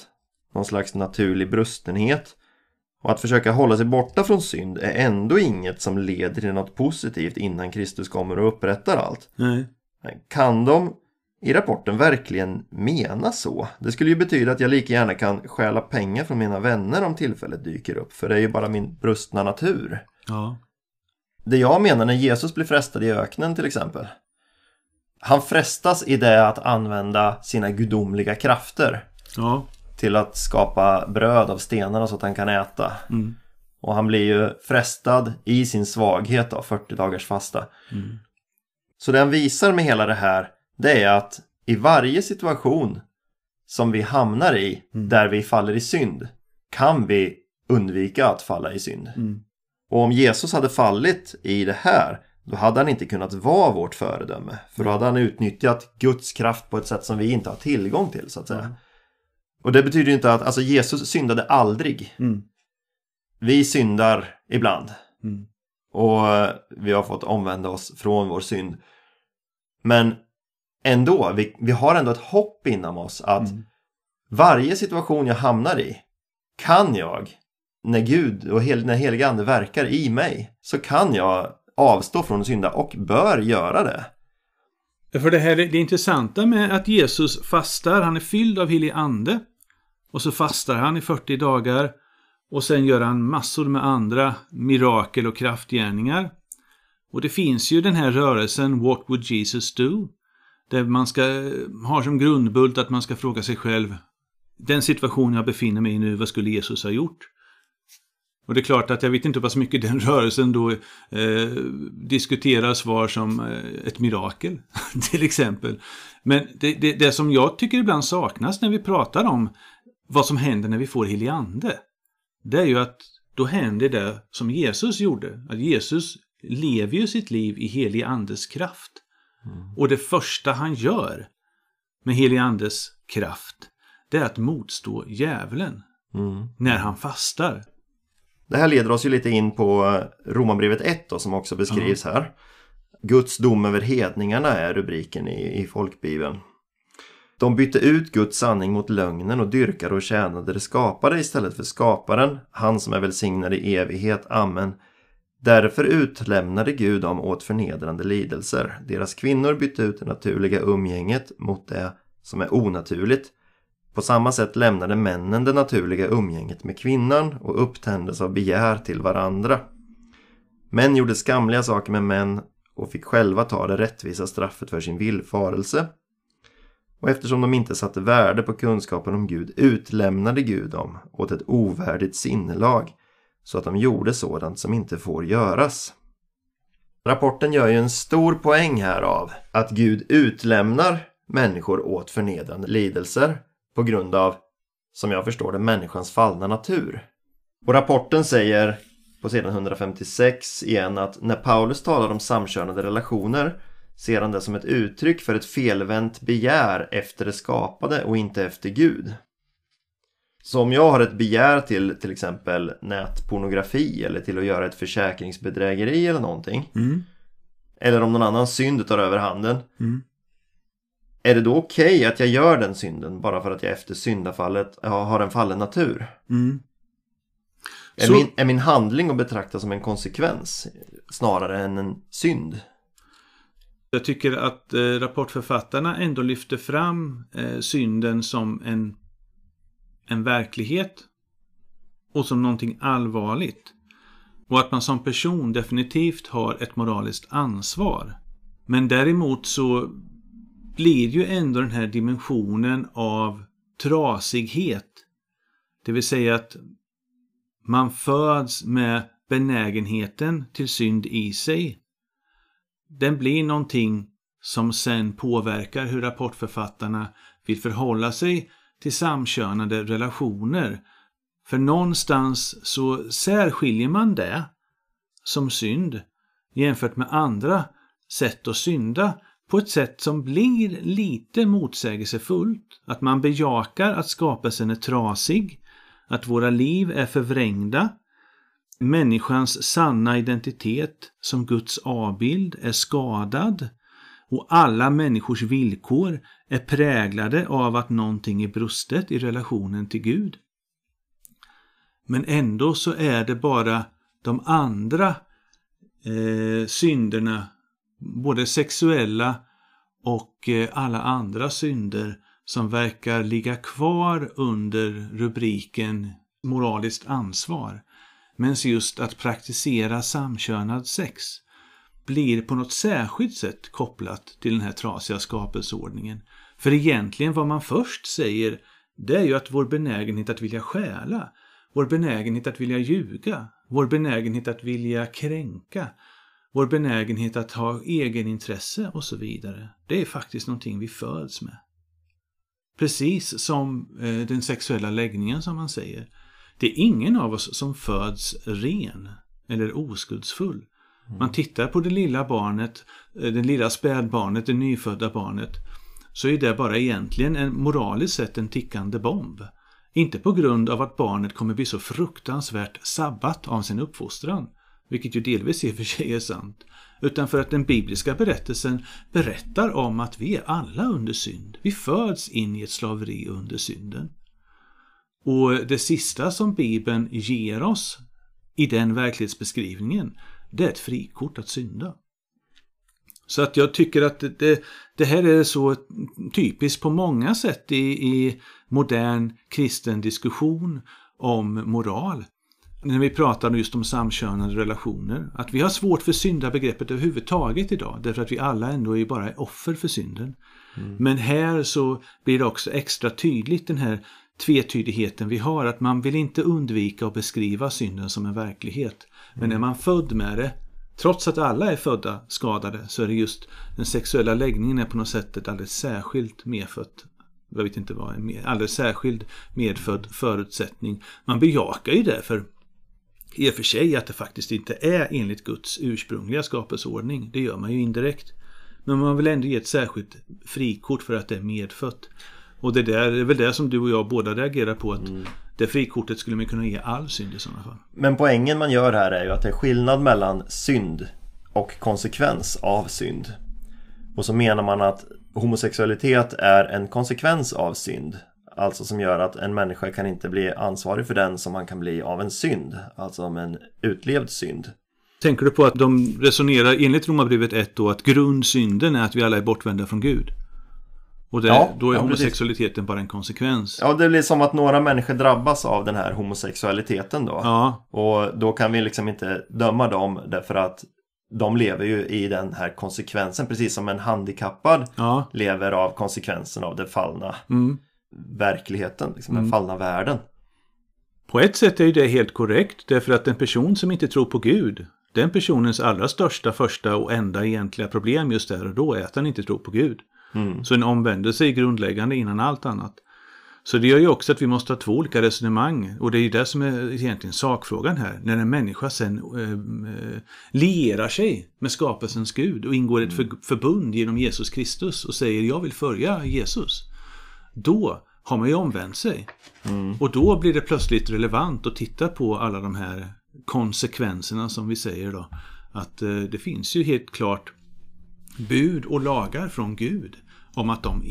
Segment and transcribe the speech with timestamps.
[0.55, 2.35] Någon slags naturlig brustenhet.
[3.03, 6.75] Och att försöka hålla sig borta från synd är ändå inget som leder till något
[6.75, 9.29] positivt innan Kristus kommer och upprättar allt.
[9.37, 9.67] Nej.
[10.29, 10.95] Kan de
[11.41, 13.69] i rapporten verkligen mena så?
[13.79, 17.15] Det skulle ju betyda att jag lika gärna kan stjäla pengar från mina vänner om
[17.15, 20.05] tillfället dyker upp, för det är ju bara min brustna natur.
[20.29, 20.59] Ja.
[21.45, 24.07] Det jag menar när Jesus blir frestad i öknen till exempel.
[25.21, 29.05] Han frestas i det att använda sina gudomliga krafter
[29.37, 29.67] Ja.
[29.97, 32.93] till att skapa bröd av stenarna så att han kan äta.
[33.11, 33.35] Mm.
[33.81, 37.67] Och han blir ju frestad i sin svaghet av 40 dagars fasta.
[37.93, 38.19] Mm.
[38.99, 43.01] Så det han visar med hela det här, det är att i varje situation
[43.67, 45.09] som vi hamnar i, Mm.
[45.09, 46.29] där vi faller i synd,
[46.71, 47.37] kan vi
[47.69, 49.09] undvika att falla i synd.
[49.17, 49.41] Mm.
[49.91, 53.95] Och om Jesus hade fallit i det här, då hade han inte kunnat vara vårt
[53.95, 54.59] föredöme.
[54.71, 58.11] För då hade han utnyttjat Guds kraft på ett sätt som vi inte har tillgång
[58.11, 58.61] till, så att säga.
[58.61, 58.73] Mm.
[59.63, 62.15] Och det betyder ju inte att, alltså Jesus syndade aldrig.
[62.19, 62.43] Mm.
[63.41, 64.91] Vi syndar ibland.
[65.93, 66.23] Och
[66.71, 68.77] vi har fått omvända oss från vår synd.
[69.83, 70.15] Men
[70.85, 73.65] ändå, vi, vi har ändå ett hopp inom oss att Mm.
[74.31, 75.97] varje situation jag hamnar i
[76.59, 77.31] kan jag,
[77.85, 82.41] när Gud och hel, när heliga ande verkar i mig, så kan jag avstå från
[82.41, 84.05] att synda och bör göra det.
[85.21, 89.41] För det här det intressanta med att Jesus fastar, han är fylld av helig ande.
[90.13, 91.93] Och så fastar han i 40 dagar.
[92.51, 96.31] Och sen gör han massor med andra mirakel och kraftgärningar.
[97.13, 100.09] Och det finns ju den här rörelsen What would Jesus do?
[100.71, 101.23] Där man ska
[101.89, 103.95] ha som grundbult att man ska fråga sig själv
[104.57, 107.19] Den situation jag befinner mig i nu, vad skulle Jesus ha gjort?
[108.47, 111.49] Och det är klart att jag vet inte hur pass mycket den rörelsen då eh,
[111.93, 114.61] diskuterar svar som eh, ett mirakel,
[115.11, 115.81] till exempel.
[116.23, 119.49] Men det, det, det som jag tycker ibland saknas när vi pratar om
[120.09, 121.79] vad som händer när vi får helig ande,
[122.51, 122.97] det är ju att
[123.35, 125.41] då händer det som Jesus gjorde.
[125.49, 128.93] Att Jesus lever ju sitt liv i helig andes kraft.
[129.77, 131.29] Och det första han gör
[132.05, 133.57] med helig andes kraft,
[134.11, 135.83] det är att motstå djävulen
[136.15, 136.49] Mm.
[136.59, 137.63] när han fastar.
[138.47, 142.05] Det här leder oss ju lite in på eh, Romarbrevet 1 då, som också beskrivs
[142.05, 142.33] här.
[143.03, 146.39] Guds dom över hedningarna är rubriken i, i folkbibeln.
[147.39, 151.63] De bytte ut Guds sanning mot lögnen och dyrkade och tjänade det skapade istället för
[151.63, 154.27] skaparen, han som är välsignad i evighet.
[154.31, 154.75] Amen.
[155.41, 158.79] Därför utlämnade Gud dem åt förnedrande lidelser.
[158.89, 161.93] Deras kvinnor bytte ut det naturliga umgänget mot det
[162.23, 163.29] som är onaturligt.
[163.95, 169.03] På samma sätt lämnade männen det naturliga umgänget med kvinnan och upptändes av begär till
[169.03, 169.61] varandra.
[170.71, 172.41] Män gjorde skamliga saker med män
[172.75, 175.87] och fick själva ta det rättvisa straffet för sin villfarelse.
[177.01, 181.43] Och eftersom de inte satte värde på kunskapen om Gud utlämnade Gud dem åt ett
[181.47, 182.93] ovärdigt sinnelag
[183.43, 185.95] så att de gjorde sådant som inte får göras.
[187.05, 193.39] Rapporten gör ju en stor poäng här av att Gud utlämnar människor åt förnedrande lidelser
[193.75, 194.35] på grund av,
[194.93, 197.07] som jag förstår det, människans fallna natur.
[197.67, 198.79] Och rapporten säger
[199.23, 203.61] på sidan 156 igen att när Paulus talar om samkönade relationer
[203.99, 208.45] ser han det som ett uttryck för ett felvänt begär efter det skapade och inte
[208.45, 209.15] efter Gud.
[210.43, 214.75] Så om jag har ett begär till till exempel nätpornografi eller till att göra ett
[214.75, 217.05] försäkringsbedrägeri eller någonting Mm.
[217.81, 220.03] eller om någon annan synd tar över handen Mm.
[221.23, 224.79] är det då okej att jag gör den synden bara för att jag efter syndafallet
[224.83, 226.07] har en fallen natur?
[226.31, 226.61] Mm.
[227.97, 230.67] Är, Så- min, är min handling att betrakta som en konsekvens
[231.13, 232.61] snarare än en synd?
[233.91, 238.97] Jag tycker att eh, rapportförfattarna ändå lyfter fram eh, synden som en,
[240.07, 241.05] en verklighet
[242.15, 243.75] och som någonting allvarligt.
[244.49, 248.15] Och att man som person definitivt har ett moraliskt ansvar.
[248.67, 249.91] Men däremot så
[250.77, 253.45] blir ju ändå den här dimensionen av
[253.83, 255.05] trasighet.
[255.85, 256.57] Det vill säga att
[257.67, 261.79] man föds med benägenheten till synd i sig
[262.89, 264.07] den blir någonting
[264.41, 267.09] som sen påverkar hur rapportförfattarna
[267.47, 270.81] vill förhålla sig till samkönade relationer.
[271.47, 274.45] För någonstans så särskiljer man det
[275.25, 276.01] som synd
[276.55, 277.65] jämfört med andra
[278.13, 279.19] sätt att synda
[279.51, 282.81] på ett sätt som blir lite motsägelsefullt.
[282.87, 285.61] Att man bejakar att skapelsen är trasig,
[286.09, 287.89] att våra liv är förvrängda,
[288.81, 293.69] Människans sanna identitet som Guds avbild är skadad
[294.31, 300.37] och alla människors villkor är präglade av att någonting är brustet i relationen till Gud.
[302.07, 303.85] Men ändå så är det bara
[304.23, 305.09] de andra
[306.05, 307.49] eh, synderna,
[307.99, 309.35] både sexuella
[310.05, 317.83] och eh, alla andra synder som verkar ligga kvar under rubriken moraliskt ansvar.
[318.41, 321.23] Men just att praktisera samkönad sex
[322.07, 326.23] blir på något särskilt sätt kopplat till den här trasiga skapelseordningen.
[326.59, 328.61] För egentligen vad man först säger,
[328.97, 331.33] det är ju att vår benägenhet att vilja stjäla,
[331.75, 335.89] vår benägenhet att vilja ljuga, vår benägenhet att vilja kränka,
[336.53, 339.69] vår benägenhet att ha egenintresse och så vidare.
[339.87, 341.57] Det är faktiskt någonting vi föds med.
[342.79, 346.09] Precis som eh, den sexuella läggningen som man säger.
[346.59, 349.09] Det är ingen av oss som föds ren
[349.49, 350.65] eller oskuldsfull.
[351.19, 352.85] Man tittar på det lilla barnet,
[353.21, 355.53] eh, det lilla spädbarnet, det nyfödda barnet.
[356.13, 359.41] Så är det bara egentligen en moraliskt sett en tickande bomb.
[359.95, 364.47] Inte på grund av att barnet kommer bli så fruktansvärt sabbat av sin uppfostran,
[364.91, 366.65] vilket ju delvis i och för sig är sant,
[367.03, 371.59] utan för att den bibliska berättelsen berättar om att vi är alla under synd.
[371.63, 374.11] Vi föds in i ett slaveri under synden.
[375.25, 377.99] Och det sista som Bibeln ger oss
[378.57, 380.15] i den verklighetsbeskrivningen,
[380.51, 381.95] det är ett frikort att synda.
[383.27, 384.63] Så att jag tycker att det,
[384.97, 385.77] det här är så
[386.35, 390.81] typiskt på många sätt i, i modern kristen diskussion
[391.19, 392.25] om moral.
[392.85, 395.31] När vi pratar just om samkönade relationer.
[395.35, 398.01] Att vi har svårt för syndabegreppet överhuvudtaget idag.
[398.03, 400.35] Därför att vi alla ändå är bara offer för synden.
[400.77, 400.97] Mm.
[400.99, 404.07] Men här så blir det också extra tydligt den här
[404.39, 405.65] tvetydigheten vi har.
[405.65, 409.07] Att man vill inte undvika att beskriva synden som en verklighet.
[409.35, 410.53] Men är man född med det,
[410.97, 414.97] trots att alla är födda skadade, så är det just den sexuella läggningen är på
[414.97, 417.05] något sätt ett alldeles särskilt medfött
[417.49, 421.03] jag vet inte vad, en alldeles särskild medfödd förutsättning.
[421.25, 422.45] Man bejakar ju det för
[423.35, 427.31] i och för sig att det faktiskt inte är enligt Guds ursprungliga skapelseordning.
[427.33, 428.33] Det gör man ju indirekt.
[428.85, 432.09] Men man vill ändå ge ett särskilt frikort för att det är medfött.
[432.61, 435.27] Och det där är väl det som du och jag båda reagerar på att mm.
[435.57, 437.77] det frikortet skulle man kunna ge all synd i sådana fall.
[437.95, 441.09] Men poängen man gör här är ju att det är skillnad mellan synd
[441.53, 443.33] och konsekvens av synd.
[444.17, 448.17] Och så menar man att homosexualitet är en konsekvens av synd.
[448.57, 451.81] Alltså som gör att en människa kan inte bli ansvarig för den som man kan
[451.81, 452.77] bli av en synd.
[452.97, 454.73] Alltså om en utlevd synd.
[455.23, 459.23] Tänker du på att de resonerar enligt Romarbrevet 1 då att grundsynden är att vi
[459.23, 460.31] alla är bortvända från Gud?
[461.31, 462.87] Och det, ja, då är ja, homosexualiteten precis.
[462.87, 463.79] bara en konsekvens.
[463.83, 467.41] Ja, det blir som att några människor drabbas av den här homosexualiteten då.
[467.45, 467.87] Ja.
[467.91, 470.85] Och då kan vi liksom inte döma dem därför att
[471.31, 475.31] de lever ju i den här konsekvensen precis som en handikappad ja.
[475.33, 477.79] lever av konsekvensen av den fallna mm.
[478.39, 479.45] verkligheten, liksom mm.
[479.45, 480.19] den fallna världen.
[481.31, 484.25] På ett sätt är ju det helt korrekt därför att en person som inte tror
[484.25, 488.95] på Gud den personens allra största, första och enda egentliga problem just där och då
[488.95, 490.01] är att han inte tror på Gud.
[490.35, 490.65] Mm.
[490.65, 492.95] Så en omvändelse är grundläggande innan allt annat.
[493.65, 495.97] Så det gör ju också att vi måste ha två olika resonemang.
[496.01, 498.21] Och det är ju det som är egentligen sakfrågan här.
[498.23, 503.31] När en människa sen äh, lierar sig med skapelsens Gud och ingår ett mm.
[503.43, 506.83] förbund genom Jesus Kristus och säger jag vill följa Jesus.
[507.55, 509.27] Då har man ju omvänt sig.
[509.63, 509.97] Mm.
[510.01, 513.13] Och då blir det plötsligt relevant att titta på alla de här
[513.45, 515.29] konsekvenserna som vi säger då.
[515.73, 517.53] Att äh, det finns ju helt klart
[518.39, 520.17] bud och lagar från Gud
[520.55, 521.03] om att de,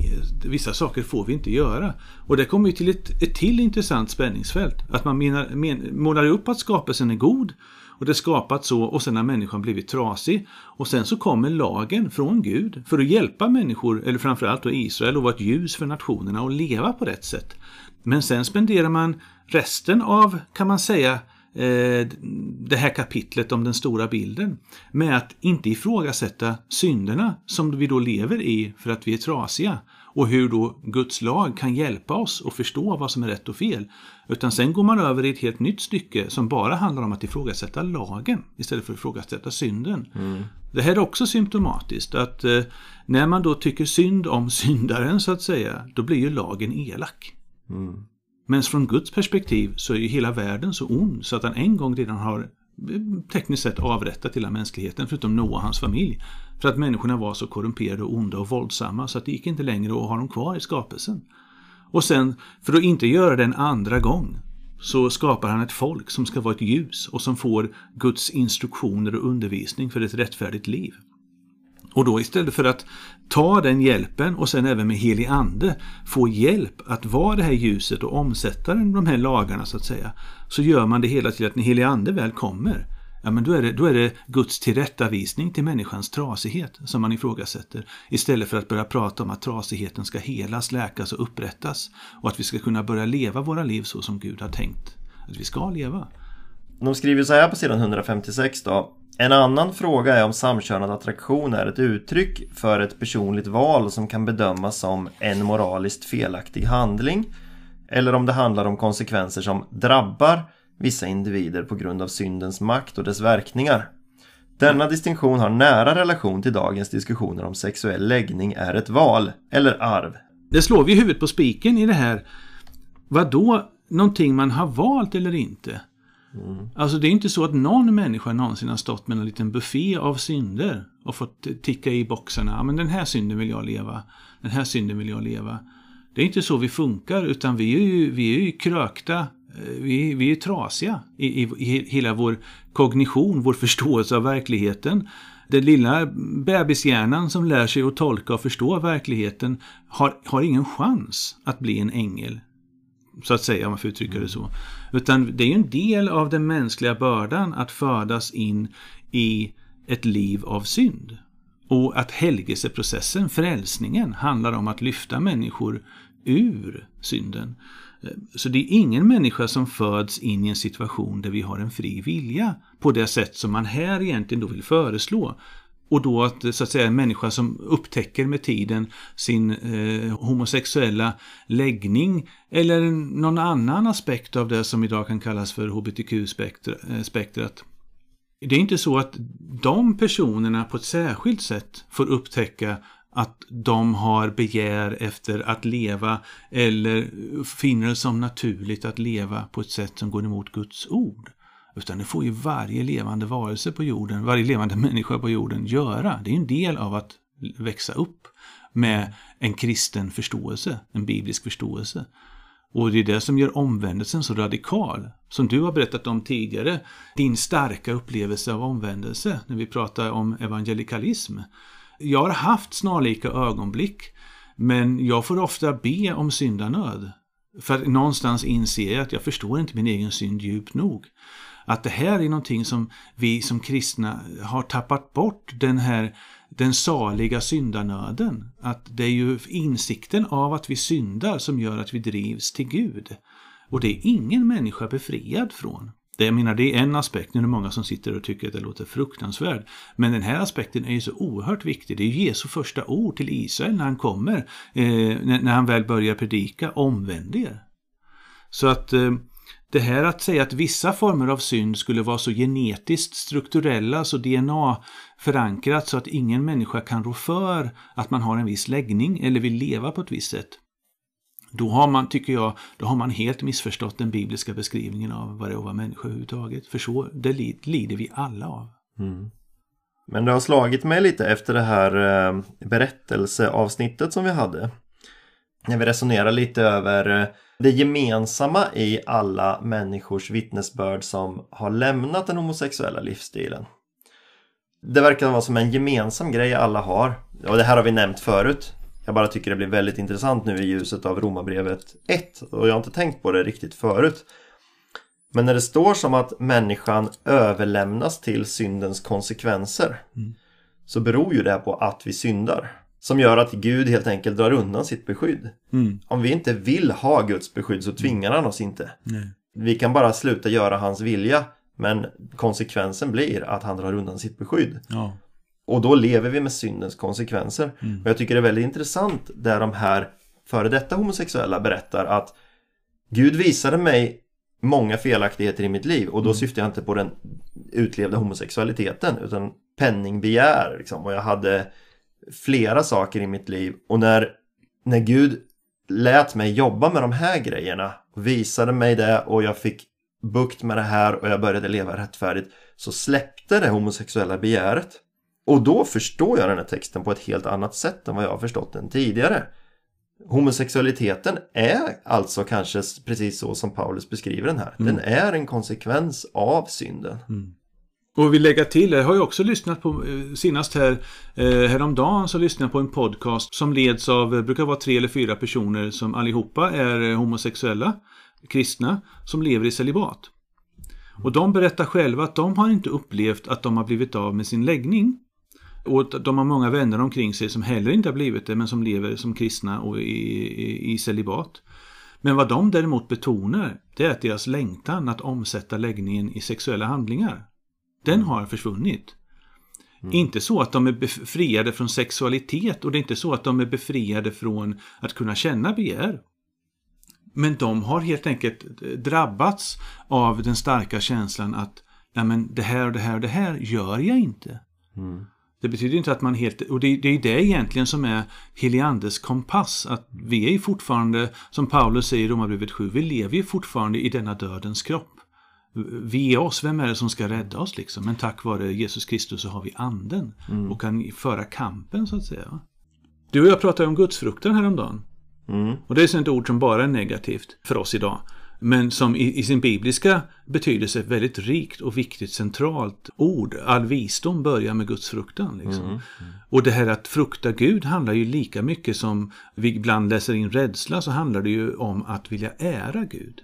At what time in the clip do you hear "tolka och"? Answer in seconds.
147.95-148.41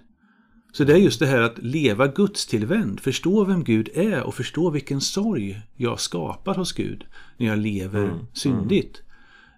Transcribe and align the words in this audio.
Så 0.74 0.84
det 0.84 0.92
är 0.92 0.96
just 0.96 1.20
det 1.20 1.26
här 1.26 1.40
att 1.40 1.58
leva 1.58 2.06
gudstillvänd, 2.06 3.00
förstå 3.00 3.44
vem 3.44 3.64
Gud 3.64 3.88
är 3.94 4.22
och 4.22 4.34
förstå 4.34 4.70
vilken 4.70 5.00
sorg 5.00 5.60
jag 5.76 6.00
skapar 6.00 6.54
hos 6.54 6.72
Gud 6.72 7.04
när 7.36 7.46
jag 7.46 7.58
lever 7.58 8.02
mm, 8.02 8.10
mm. 8.14 8.26
syndigt. 8.32 9.02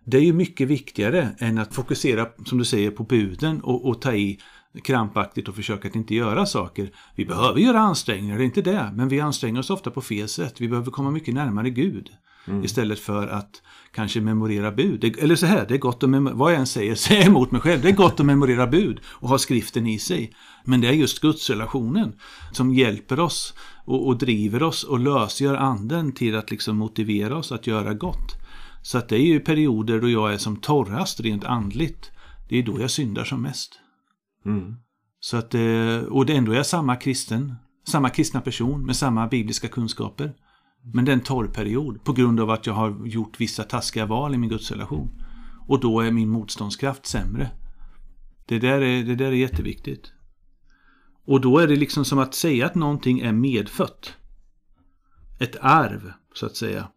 Det 0.05 0.17
är 0.17 0.23
ju 0.23 0.33
mycket 0.33 0.69
viktigare 0.69 1.29
än 1.39 1.59
att 1.59 1.75
fokusera, 1.75 2.29
som 2.45 2.59
du 2.59 2.65
säger, 2.65 2.91
på 2.91 3.03
buden 3.03 3.61
och, 3.61 3.89
och 3.89 4.01
ta 4.01 4.15
i 4.15 4.39
krampaktigt 4.85 5.49
och 5.49 5.55
försöka 5.55 5.89
att 5.89 5.97
inte 5.97 6.15
göra 6.15 6.47
saker. 6.47 6.91
Vi 7.15 7.25
behöver 7.25 7.61
göra 7.61 7.79
ansträngningar, 7.79 8.37
det 8.37 8.43
är 8.43 8.47
inte 8.47 8.63
det, 8.63 8.93
men 8.95 9.09
vi 9.09 9.21
anstränger 9.21 9.61
oss 9.61 9.71
ofta 9.71 9.91
på 9.91 10.01
fel 10.01 10.29
sätt. 10.29 10.61
Vi 10.61 10.69
behöver 10.69 10.91
komma 10.91 11.11
mycket 11.11 11.35
närmare 11.35 11.71
Gud. 11.71 12.11
Mm. 12.49 12.65
Istället 12.65 12.99
för 12.99 13.29
att 13.29 13.63
kanske 13.95 14.21
memorera 14.21 14.73
bud. 14.73 15.01
Det, 15.01 15.23
eller 15.23 15.37
så 15.37 15.47
här, 15.47 15.67
det 15.69 15.75
är 15.75 15.79
gott 15.79 16.03
att 16.03 16.11
memorera, 16.11 16.37
vad 16.37 16.53
jag 16.53 16.61
än 16.61 16.67
säger, 16.67 16.95
säger 17.07 17.27
emot 17.27 17.51
mig 17.51 17.61
själv. 17.61 17.83
Det 17.83 17.89
är 17.89 17.93
gott 17.93 18.21
att 18.21 18.27
memorera 18.27 18.67
bud 18.67 19.01
och 19.05 19.29
ha 19.29 19.39
skriften 19.39 19.87
i 19.87 19.99
sig. 19.99 20.33
Men 20.65 20.81
det 20.81 20.89
är 20.89 20.93
just 20.93 21.21
gudsrelationen 21.21 22.13
som 22.53 22.75
hjälper 22.75 23.21
oss 23.21 23.55
och, 23.85 24.07
och 24.07 24.19
driver 24.19 24.63
oss 24.63 24.85
och 24.85 25.01
lösgör 25.01 25.55
anden 25.55 26.13
till 26.13 26.37
att 26.37 26.51
liksom 26.51 26.77
motivera 26.77 27.37
oss 27.37 27.53
att 27.53 27.67
göra 27.67 27.95
gott. 27.95 28.33
Så 28.83 28.99
att 28.99 29.09
det 29.09 29.17
är 29.17 29.27
ju 29.27 29.41
perioder 29.41 30.01
då 30.01 30.11
jag 30.11 30.33
är 30.33 30.39
som 30.39 30.57
torrast 30.57 31.21
rent 31.21 31.45
andligt. 31.45 32.11
Det 32.49 32.59
är 32.59 32.63
då 32.63 32.81
jag 32.81 32.91
syndar 32.91 33.25
som 33.25 33.43
mest. 33.43 33.81
Mm. 34.47 34.75
Så 35.21 35.37
att, 35.37 35.55
eh, 35.55 35.99
och 36.11 36.27
det 36.27 36.37
ändå 36.37 36.53
är 36.53 36.57
jag 36.57 36.67
samma 36.67 36.97
kristen, 36.97 37.55
samma 37.89 38.11
kristna 38.11 38.41
person 38.41 38.87
med 38.87 38.97
samma 38.97 39.27
bibliska 39.27 39.69
kunskaper. 39.69 40.35
Men 40.95 41.05
det 41.05 41.11
är 41.11 41.17
en 41.17 41.21
torrperiod 41.21 42.05
på 42.05 42.13
grund 42.13 42.41
av 42.41 42.51
att 42.51 42.67
jag 42.67 42.75
har 42.75 43.07
gjort 43.07 43.41
vissa 43.41 43.63
taskiga 43.63 44.07
val 44.07 44.35
i 44.35 44.39
min 44.39 44.51
gudsrelation. 44.51 45.23
Och 45.69 45.81
då 45.81 46.01
är 46.01 46.11
min 46.11 46.29
motståndskraft 46.29 47.07
sämre. 47.07 47.51
Det 48.47 48.59
där 48.59 48.81
är, 48.81 49.05
det 49.05 49.15
där 49.15 49.27
är 49.27 49.33
jätteviktigt. 49.33 50.13
Och 51.27 51.41
då 51.41 51.59
är 51.59 51.69
det 51.69 51.77
liksom 51.77 52.05
som 52.05 52.19
att 52.19 52.35
säga 52.35 52.67
att 52.67 52.75
någonting 52.75 53.21
är 53.21 53.33
medfött. 53.33 54.15
Ett 55.39 55.57
arv, 55.61 56.13
så 56.35 56.47
att 56.47 56.57
säga. 56.57 56.89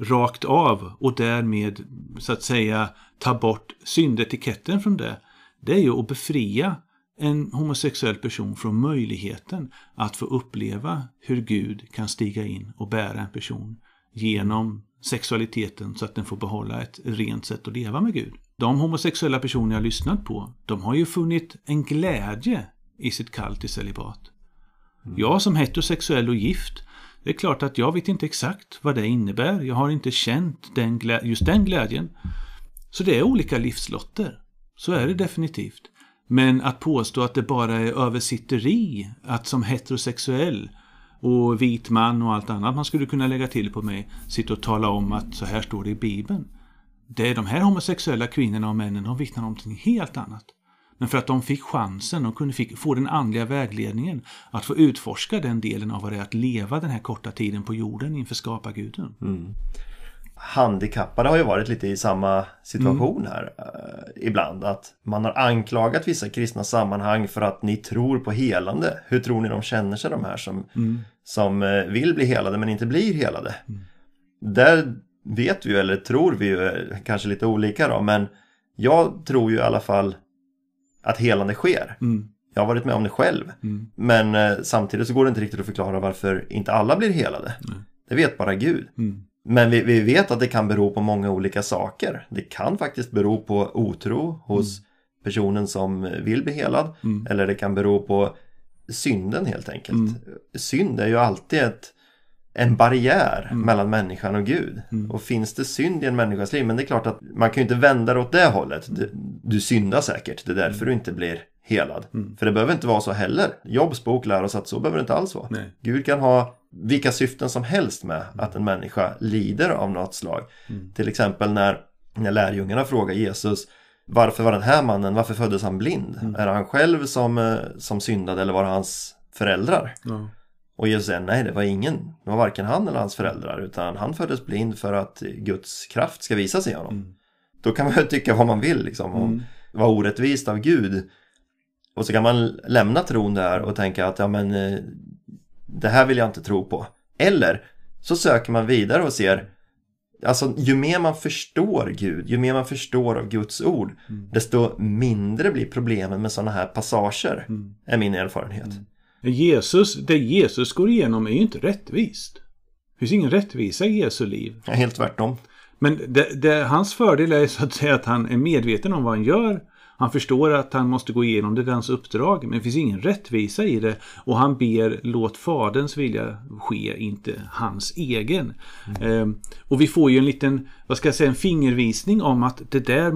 Rakt 0.00 0.44
av 0.44 0.92
och 1.00 1.14
därmed, 1.16 1.80
så 2.18 2.32
att 2.32 2.42
säga, 2.42 2.88
ta 3.18 3.38
bort 3.38 3.74
syndetiketten 3.84 4.80
från 4.80 4.96
det. 4.96 5.20
Det 5.66 5.72
är 5.72 5.80
ju 5.80 6.00
att 6.00 6.08
befria 6.08 6.76
en 7.18 7.52
homosexuell 7.52 8.14
person 8.14 8.56
från 8.56 8.80
möjligheten 8.80 9.70
att 9.94 10.16
få 10.16 10.24
uppleva 10.24 11.08
hur 11.20 11.40
Gud 11.40 11.92
kan 11.92 12.08
stiga 12.08 12.46
in 12.46 12.72
och 12.76 12.88
bära 12.88 13.20
en 13.20 13.32
person 13.32 13.76
genom 14.12 14.84
sexualiteten 15.04 15.94
så 15.94 16.04
att 16.04 16.14
den 16.14 16.24
får 16.24 16.36
behålla 16.36 16.82
ett 16.82 17.00
rent 17.04 17.44
sätt 17.44 17.68
att 17.68 17.74
leva 17.74 18.00
med 18.00 18.14
Gud. 18.14 18.34
De 18.56 18.78
homosexuella 18.78 19.38
personer 19.38 19.74
jag 19.74 19.82
lyssnat 19.82 20.24
på, 20.24 20.54
de 20.66 20.82
har 20.82 20.94
ju 20.94 21.06
funnit 21.06 21.56
en 21.64 21.82
glädje 21.82 22.66
i 22.98 23.10
sitt 23.10 23.30
kall 23.30 23.56
till 23.56 23.68
celibat. 23.68 24.20
Mm. 25.06 25.18
Jag 25.18 25.42
som 25.42 25.56
heterosexuell 25.56 26.28
och 26.28 26.34
gift, 26.34 26.82
det 27.24 27.30
är 27.30 27.34
klart 27.34 27.62
att 27.62 27.78
jag 27.78 27.92
vet 27.92 28.08
inte 28.08 28.26
exakt 28.26 28.78
vad 28.82 28.94
det 28.94 29.06
innebär. 29.06 29.62
Jag 29.62 29.74
har 29.74 29.90
inte 29.90 30.10
känt 30.10 30.74
den 30.74 31.00
just 31.22 31.46
den 31.46 31.64
glädjen. 31.64 32.10
Så 32.90 33.04
det 33.04 33.18
är 33.18 33.22
olika 33.22 33.58
livslotter. 33.58 34.43
Så 34.76 34.92
är 34.92 35.06
det 35.06 35.14
definitivt. 35.14 35.82
Men 36.26 36.60
att 36.60 36.80
påstå 36.80 37.22
att 37.22 37.34
det 37.34 37.42
bara 37.42 37.74
är 37.74 37.92
översitteri, 37.92 39.10
att 39.22 39.46
som 39.46 39.62
heterosexuell 39.62 40.70
och 41.20 41.62
vit 41.62 41.90
man 41.90 42.22
och 42.22 42.34
allt 42.34 42.50
annat 42.50 42.74
man 42.74 42.84
skulle 42.84 43.06
kunna 43.06 43.26
lägga 43.26 43.48
till 43.48 43.72
på 43.72 43.82
mig, 43.82 44.08
sitta 44.28 44.52
och 44.52 44.62
tala 44.62 44.88
om 44.88 45.12
att 45.12 45.34
så 45.34 45.44
här 45.44 45.62
står 45.62 45.84
det 45.84 45.90
i 45.90 45.94
Bibeln. 45.94 46.48
Det 47.06 47.30
är 47.30 47.34
de 47.34 47.46
här 47.46 47.60
homosexuella 47.60 48.26
kvinnorna 48.26 48.68
och 48.68 48.76
männen, 48.76 49.04
de 49.04 49.16
vittnar 49.16 49.42
om 49.42 49.44
någonting 49.44 49.76
helt 49.76 50.16
annat. 50.16 50.44
Men 50.98 51.08
för 51.08 51.18
att 51.18 51.26
de 51.26 51.42
fick 51.42 51.62
chansen 51.62 52.26
och 52.26 52.34
kunde 52.34 52.54
få 52.76 52.94
den 52.94 53.06
andliga 53.06 53.44
vägledningen 53.44 54.22
att 54.50 54.64
få 54.64 54.76
utforska 54.76 55.40
den 55.40 55.60
delen 55.60 55.90
av 55.90 56.02
vad 56.02 56.12
det 56.12 56.18
är 56.18 56.22
att 56.22 56.34
leva 56.34 56.80
den 56.80 56.90
här 56.90 56.98
korta 56.98 57.30
tiden 57.30 57.62
på 57.62 57.74
jorden 57.74 58.16
inför 58.16 58.34
skaparguden. 58.34 59.14
Mm 59.20 59.54
handikappade 60.36 61.28
har 61.28 61.36
ju 61.36 61.42
varit 61.42 61.68
lite 61.68 61.88
i 61.88 61.96
samma 61.96 62.46
situation 62.62 63.26
mm. 63.26 63.32
här 63.32 63.52
eh, 63.58 64.26
ibland. 64.26 64.64
Att 64.64 64.92
man 65.02 65.24
har 65.24 65.38
anklagat 65.38 66.08
vissa 66.08 66.28
kristna 66.28 66.64
sammanhang 66.64 67.28
för 67.28 67.40
att 67.40 67.62
ni 67.62 67.76
tror 67.76 68.18
på 68.18 68.30
helande. 68.30 69.00
Hur 69.08 69.20
tror 69.20 69.40
ni 69.40 69.48
de 69.48 69.62
känner 69.62 69.96
sig 69.96 70.10
de 70.10 70.24
här 70.24 70.36
som, 70.36 70.66
mm. 70.76 71.00
som 71.24 71.62
eh, 71.62 71.84
vill 71.84 72.14
bli 72.14 72.24
helade 72.24 72.58
men 72.58 72.68
inte 72.68 72.86
blir 72.86 73.14
helade? 73.14 73.54
Mm. 73.68 73.80
Där 74.54 74.94
vet 75.24 75.66
vi 75.66 75.70
ju, 75.70 75.76
eller 75.76 75.96
tror 75.96 76.32
vi 76.32 76.46
ju, 76.46 76.66
eh, 76.66 76.96
kanske 77.04 77.28
lite 77.28 77.46
olika 77.46 77.88
då, 77.88 78.00
men 78.00 78.26
jag 78.76 79.26
tror 79.26 79.50
ju 79.50 79.56
i 79.56 79.60
alla 79.60 79.80
fall 79.80 80.16
att 81.02 81.18
helande 81.18 81.54
sker. 81.54 81.96
Mm. 82.00 82.28
Jag 82.54 82.62
har 82.62 82.66
varit 82.66 82.84
med 82.84 82.94
om 82.94 83.02
det 83.02 83.10
själv. 83.10 83.52
Mm. 83.62 83.90
Men 83.94 84.34
eh, 84.34 84.62
samtidigt 84.62 85.06
så 85.08 85.14
går 85.14 85.24
det 85.24 85.28
inte 85.28 85.40
riktigt 85.40 85.60
att 85.60 85.66
förklara 85.66 86.00
varför 86.00 86.46
inte 86.50 86.72
alla 86.72 86.96
blir 86.96 87.10
helade. 87.10 87.54
Det 88.08 88.14
vet 88.14 88.38
bara 88.38 88.54
Gud. 88.54 88.88
Men 89.44 89.70
vi, 89.70 89.82
vi, 89.82 90.00
vet 90.00 90.30
att 90.30 90.40
det 90.40 90.46
kan 90.46 90.68
bero 90.68 90.90
på 90.90 91.00
många 91.00 91.30
olika 91.30 91.62
saker. 91.62 92.26
Det 92.30 92.42
kan 92.42 92.78
faktiskt 92.78 93.10
bero 93.10 93.42
på 93.42 93.70
otro 93.74 94.40
hos 94.46 94.78
mm. 94.78 94.86
personen 95.24 95.68
som 95.68 96.02
vill 96.02 96.44
bli 96.44 96.52
helad. 96.52 96.94
Mm. 97.04 97.26
Eller 97.30 97.46
det 97.46 97.54
kan 97.54 97.74
bero 97.74 98.02
på 98.06 98.36
synden 98.88 99.46
helt 99.46 99.68
enkelt. 99.68 99.98
Mm. 99.98 100.14
Synd 100.54 101.00
är 101.00 101.06
ju 101.06 101.18
alltid 101.18 101.58
ett, 101.58 101.92
en 102.54 102.76
barriär 102.76 103.48
mm. 103.50 103.66
mellan 103.66 103.90
människan 103.90 104.34
och 104.34 104.46
Gud. 104.46 104.82
Mm. 104.92 105.10
Och 105.10 105.22
finns 105.22 105.54
det 105.54 105.64
synd 105.64 106.04
i 106.04 106.06
en 106.06 106.16
människas 106.16 106.52
liv, 106.52 106.66
men 106.66 106.76
det 106.76 106.82
är 106.82 106.86
klart 106.86 107.06
att 107.06 107.18
man 107.20 107.50
kan 107.50 107.60
ju 107.60 107.62
inte 107.62 107.74
vända 107.74 108.14
det 108.14 108.20
åt 108.20 108.32
det 108.32 108.46
hållet. 108.46 108.86
Du, 108.96 109.10
du 109.42 109.60
syndar 109.60 110.00
säkert, 110.00 110.46
det 110.46 110.52
är 110.52 110.56
därför 110.56 110.82
mm. 110.82 110.86
du 110.86 110.92
inte 110.92 111.12
blir 111.12 111.42
helad. 111.62 112.06
För 112.38 112.46
det 112.46 112.52
behöver 112.52 112.72
inte 112.72 112.86
vara 112.86 113.00
så 113.00 113.12
heller. 113.12 113.50
Jobs 113.64 114.04
bok 114.04 114.26
lär 114.26 114.42
oss 114.42 114.54
att 114.54 114.68
så 114.68 114.80
behöver 114.80 114.98
det 114.98 115.00
inte 115.00 115.14
alls 115.14 115.34
vara. 115.34 115.46
Nej. 115.50 115.70
Gud 115.80 116.06
kan 116.06 116.20
ha 116.20 116.56
vilka 116.82 117.12
syften 117.12 117.50
som 117.50 117.64
helst 117.64 118.04
med 118.04 118.22
att 118.38 118.54
en 118.54 118.64
människa 118.64 119.14
lider 119.20 119.70
av 119.70 119.90
något 119.90 120.14
slag. 120.14 120.42
Mm. 120.68 120.92
Till 120.92 121.08
exempel 121.08 121.52
när, 121.52 121.80
när 122.14 122.30
lärjungarna 122.30 122.84
frågar 122.84 123.14
Jesus 123.14 123.66
varför 124.06 124.44
var 124.44 124.52
den 124.52 124.62
här 124.62 124.82
mannen, 124.82 125.14
varför 125.14 125.34
föddes 125.34 125.62
han 125.62 125.78
blind? 125.78 126.18
Mm. 126.22 126.34
Är 126.34 126.46
det 126.46 126.52
han 126.52 126.64
själv 126.64 127.06
som, 127.06 127.38
eh, 127.38 127.56
som 127.78 128.00
syndade 128.00 128.42
eller 128.42 128.52
var 128.52 128.62
det 128.62 128.68
hans 128.68 129.14
föräldrar? 129.32 129.94
Mm. 130.04 130.26
Och 130.76 130.88
Jesus 130.88 131.06
säger 131.06 131.20
nej, 131.20 131.44
det 131.44 131.52
var 131.52 131.62
ingen. 131.62 131.94
Det 132.24 132.30
var 132.30 132.36
varken 132.36 132.66
han 132.66 132.88
eller 132.88 132.98
hans 132.98 133.14
föräldrar 133.14 133.60
utan 133.60 133.96
han 133.96 134.14
föddes 134.14 134.46
blind 134.46 134.78
för 134.78 134.92
att 134.92 135.20
Guds 135.20 135.86
kraft 135.86 136.22
ska 136.22 136.34
visa 136.34 136.60
sig 136.60 136.72
i 136.72 136.76
honom. 136.76 136.94
Mm. 136.94 137.14
Då 137.62 137.72
kan 137.72 137.86
man 137.86 138.08
tycka 138.08 138.34
vad 138.34 138.46
man 138.46 138.60
vill 138.60 138.84
liksom. 138.84 139.14
Om, 139.14 139.32
mm. 139.32 139.42
var 139.72 139.88
orättvist 139.88 140.48
av 140.48 140.58
Gud. 140.58 141.10
Och 141.96 142.06
så 142.06 142.12
kan 142.12 142.22
man 142.22 142.46
lämna 142.68 143.02
tron 143.02 143.34
där 143.34 143.60
och 143.60 143.76
tänka 143.76 144.06
att 144.06 144.18
ja 144.18 144.28
men 144.28 144.54
eh, 144.54 144.78
det 145.80 145.88
här 145.88 146.06
vill 146.06 146.16
jag 146.16 146.28
inte 146.28 146.42
tro 146.42 146.64
på. 146.64 146.86
Eller 147.18 147.62
så 148.00 148.16
söker 148.16 148.52
man 148.52 148.66
vidare 148.66 149.02
och 149.02 149.12
ser 149.12 149.50
Alltså 150.26 150.54
ju 150.56 150.74
mer 150.74 150.98
man 150.98 151.16
förstår 151.16 151.94
Gud, 151.98 152.28
ju 152.28 152.38
mer 152.38 152.52
man 152.52 152.66
förstår 152.66 153.18
av 153.18 153.28
Guds 153.28 153.60
ord 153.60 153.96
mm. 154.08 154.28
Desto 154.32 154.78
mindre 154.78 155.50
blir 155.50 155.66
problemen 155.66 156.22
med 156.22 156.32
sådana 156.32 156.50
här 156.50 156.66
passager 156.66 157.46
mm. 157.48 157.74
Är 157.86 157.98
min 157.98 158.14
erfarenhet 158.14 158.66
mm. 158.66 159.34
Jesus, 159.34 159.94
det 159.94 160.18
Jesus 160.18 160.72
går 160.72 160.90
igenom 160.90 161.26
är 161.26 161.30
ju 161.30 161.38
inte 161.38 161.58
rättvist 161.58 162.34
Det 162.34 162.98
finns 162.98 163.12
ingen 163.12 163.30
rättvisa 163.30 163.84
i 163.84 163.98
Jesu 163.98 164.26
liv 164.26 164.62
ja, 164.66 164.72
Helt 164.72 164.94
tvärtom 164.94 165.36
Men 165.78 166.00
det, 166.08 166.42
det, 166.42 166.64
hans 166.64 166.94
fördel 166.94 167.32
är 167.32 167.46
så 167.46 167.64
att 167.64 167.72
säga 167.72 167.94
att 167.94 168.04
han 168.04 168.30
är 168.30 168.36
medveten 168.36 168.92
om 168.92 169.04
vad 169.04 169.14
han 169.14 169.24
gör 169.24 169.62
han 170.04 170.12
förstår 170.12 170.50
att 170.50 170.72
han 170.72 170.88
måste 170.88 171.12
gå 171.12 171.24
igenom 171.24 171.54
det, 171.54 171.62
det 171.62 171.70
är 171.70 171.72
hans 171.72 171.90
uppdrag, 171.90 172.44
men 172.44 172.58
det 172.58 172.62
finns 172.62 172.76
ingen 172.76 173.00
rättvisa 173.00 173.64
i 173.64 173.80
det. 173.80 173.96
Och 174.24 174.38
han 174.38 174.56
ber, 174.58 175.00
låt 175.02 175.36
faderns 175.36 175.96
vilja 175.96 176.36
ske, 176.60 176.96
inte 176.98 177.42
hans 177.50 177.96
egen. 177.96 178.54
Mm. 178.86 179.02
Ehm, 179.02 179.38
och 179.68 179.80
vi 179.80 179.86
får 179.86 180.10
ju 180.10 180.18
en 180.18 180.24
liten, 180.24 180.68
vad 180.86 180.98
ska 180.98 181.08
jag 181.08 181.14
säga, 181.14 181.30
en 181.30 181.36
fingervisning 181.36 182.22
om 182.22 182.42
att 182.42 182.62
det 182.70 182.86
där, 182.86 183.12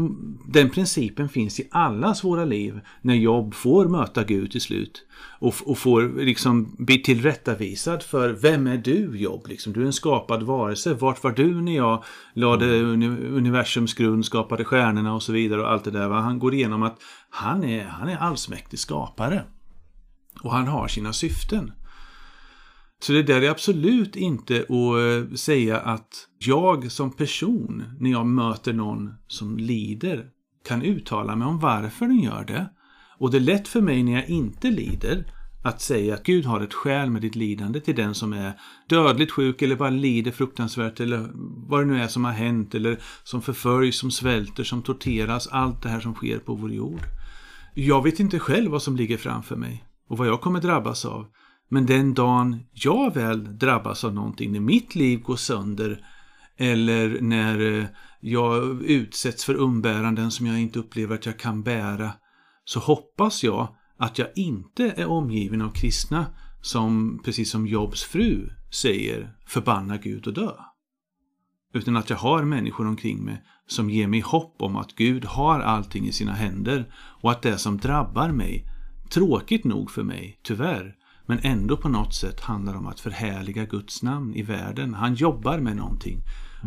den 0.53 0.71
principen 0.71 1.29
finns 1.29 1.61
i 1.61 1.69
allas 1.71 2.25
våra 2.25 2.45
liv. 2.45 2.81
När 3.03 3.15
Jobb 3.15 3.55
får 3.55 3.89
möta 3.89 4.25
Gud 4.25 4.51
till 4.51 4.61
slut. 4.61 5.05
Och, 5.41 5.55
och 5.65 5.79
får 5.79 6.25
liksom 6.25 6.75
bli 6.79 7.03
tillrättavisad 7.03 8.03
för 8.03 8.31
vem 8.31 8.67
är 8.67 8.77
du 8.77 9.19
Jobb? 9.19 9.47
Liksom, 9.49 9.73
du 9.73 9.83
är 9.83 9.87
en 9.87 9.93
skapad 9.93 10.43
varelse. 10.43 10.95
Vart 10.95 11.23
var 11.23 11.31
du 11.31 11.61
när 11.61 11.77
jag 11.77 12.05
lade 12.35 12.81
universums 12.81 13.95
grund, 13.95 14.25
skapade 14.25 14.65
stjärnorna 14.65 15.15
och 15.15 15.23
så 15.23 15.33
vidare 15.33 15.61
och 15.61 15.71
allt 15.71 15.85
det 15.85 15.91
där. 15.91 16.09
Va? 16.09 16.21
Han 16.21 16.39
går 16.39 16.55
igenom 16.55 16.83
att 16.83 16.99
han 17.31 17.65
är, 17.65 17.85
han 17.85 18.09
är 18.09 18.17
allsmäktig 18.17 18.79
skapare. 18.79 19.45
Och 20.43 20.53
han 20.53 20.67
har 20.67 20.89
sina 20.89 21.13
syften. 21.13 21.73
Så 23.01 23.13
det 23.13 23.23
där 23.23 23.43
är 23.43 23.51
absolut 23.51 24.17
inte 24.17 24.61
att 24.61 25.29
eh, 25.29 25.35
säga 25.35 25.79
att 25.79 26.29
jag 26.39 26.93
som 26.93 27.13
person, 27.13 27.85
när 28.01 28.11
jag 28.11 28.27
möter 28.27 28.73
någon 28.73 29.15
som 29.27 29.59
lider, 29.59 30.27
kan 30.69 30.83
uttala 30.83 31.37
mig 31.37 31.49
om 31.49 31.59
varför 31.59 32.07
den 32.07 32.21
gör 32.21 32.45
det. 32.45 32.71
Och 33.19 33.31
det 33.31 33.39
är 33.39 33.41
lätt 33.41 33.69
för 33.69 33.81
mig 33.81 34.03
när 34.03 34.13
jag 34.13 34.29
inte 34.29 34.71
lider 34.71 35.25
att 35.63 35.81
säga 35.81 36.15
att 36.15 36.23
Gud 36.23 36.45
har 36.45 36.61
ett 36.61 36.75
skäl 36.75 37.11
med 37.11 37.23
ditt 37.23 37.37
lidande 37.37 37.81
till 37.81 37.97
den 37.97 38.15
som 38.15 38.33
är 38.33 38.61
dödligt 38.89 39.33
sjuk 39.33 39.63
eller 39.63 39.77
bara 39.77 39.91
lider 39.91 40.31
fruktansvärt 40.31 41.01
eller 41.01 41.29
vad 41.69 41.81
det 41.81 41.87
nu 41.87 42.03
är 42.03 42.09
som 42.09 42.25
har 42.25 42.33
hänt 42.33 42.75
eller 42.75 42.99
som 43.25 43.43
förföljs, 43.43 43.99
som 43.99 44.11
svälter, 44.11 44.65
som 44.65 44.83
torteras, 44.83 45.47
allt 45.47 45.83
det 45.83 45.89
här 45.89 46.01
som 46.01 46.15
sker 46.15 46.39
på 46.39 46.55
vår 46.55 46.73
jord. 46.73 47.03
Jag 47.75 48.03
vet 48.03 48.21
inte 48.21 48.39
själv 48.39 48.71
vad 48.71 48.83
som 48.83 48.97
ligger 48.97 49.17
framför 49.17 49.57
mig 49.57 49.85
och 50.09 50.19
vad 50.19 50.29
jag 50.29 50.41
kommer 50.41 50.61
drabbas 50.61 51.05
av. 51.05 51.27
Men 51.69 51.87
den 51.87 52.15
dagen 52.15 52.61
jag 52.73 53.15
väl 53.15 53.59
drabbas 53.59 54.05
av 54.05 54.15
någonting, 54.15 54.53
när 54.53 54.61
mitt 54.61 54.95
liv 54.95 55.21
går 55.21 55.37
sönder 55.37 56.05
eller 56.57 57.21
när 57.21 57.79
eh, 57.79 57.85
jag 58.21 58.83
utsätts 58.83 59.45
för 59.45 59.55
umbäranden 59.55 60.31
som 60.31 60.47
jag 60.47 60.61
inte 60.61 60.79
upplever 60.79 61.15
att 61.15 61.27
jag 61.27 61.39
kan 61.39 61.63
bära, 61.63 62.13
så 62.69 62.81
hoppas 62.81 63.45
jag 63.45 63.69
att 63.97 64.19
jag 64.19 64.29
inte 64.35 64.91
är 64.91 65.07
omgiven 65.07 65.63
av 65.63 65.71
kristna 65.71 66.27
som, 66.61 67.21
precis 67.25 67.51
som 67.51 67.67
Jobs 67.67 68.03
fru 68.03 68.51
säger, 68.71 69.37
förbanna 69.47 69.97
Gud 69.97 70.27
och 70.27 70.35
dö. 70.35 70.53
Utan 71.75 71.97
att 71.97 72.11
jag 72.11 72.17
har 72.17 72.43
människor 72.43 72.87
omkring 72.87 73.25
mig 73.25 73.43
som 73.67 73.91
ger 73.91 74.07
mig 74.07 74.21
hopp 74.21 74.63
om 74.63 74.77
att 74.77 74.95
Gud 74.95 75.25
har 75.25 75.61
allting 75.61 76.07
i 76.07 76.13
sina 76.13 76.33
händer 76.33 76.93
och 76.95 77.31
att 77.31 77.43
det 77.43 77.59
som 77.59 77.79
drabbar 77.79 78.29
mig, 78.29 78.65
tråkigt 79.11 79.65
nog 79.65 79.91
för 79.91 80.03
mig, 80.03 80.41
tyvärr, 80.43 80.95
men 81.27 81.39
ändå 81.43 81.77
på 81.77 81.89
något 81.89 82.15
sätt 82.15 82.41
handlar 82.41 82.75
om 82.75 82.87
att 82.87 83.01
förhärliga 83.01 83.65
Guds 83.65 84.03
namn 84.03 84.35
i 84.35 84.43
världen. 84.43 84.95
Han 84.95 85.15
jobbar 85.15 85.59
med 85.59 85.77
någonting 85.77 86.23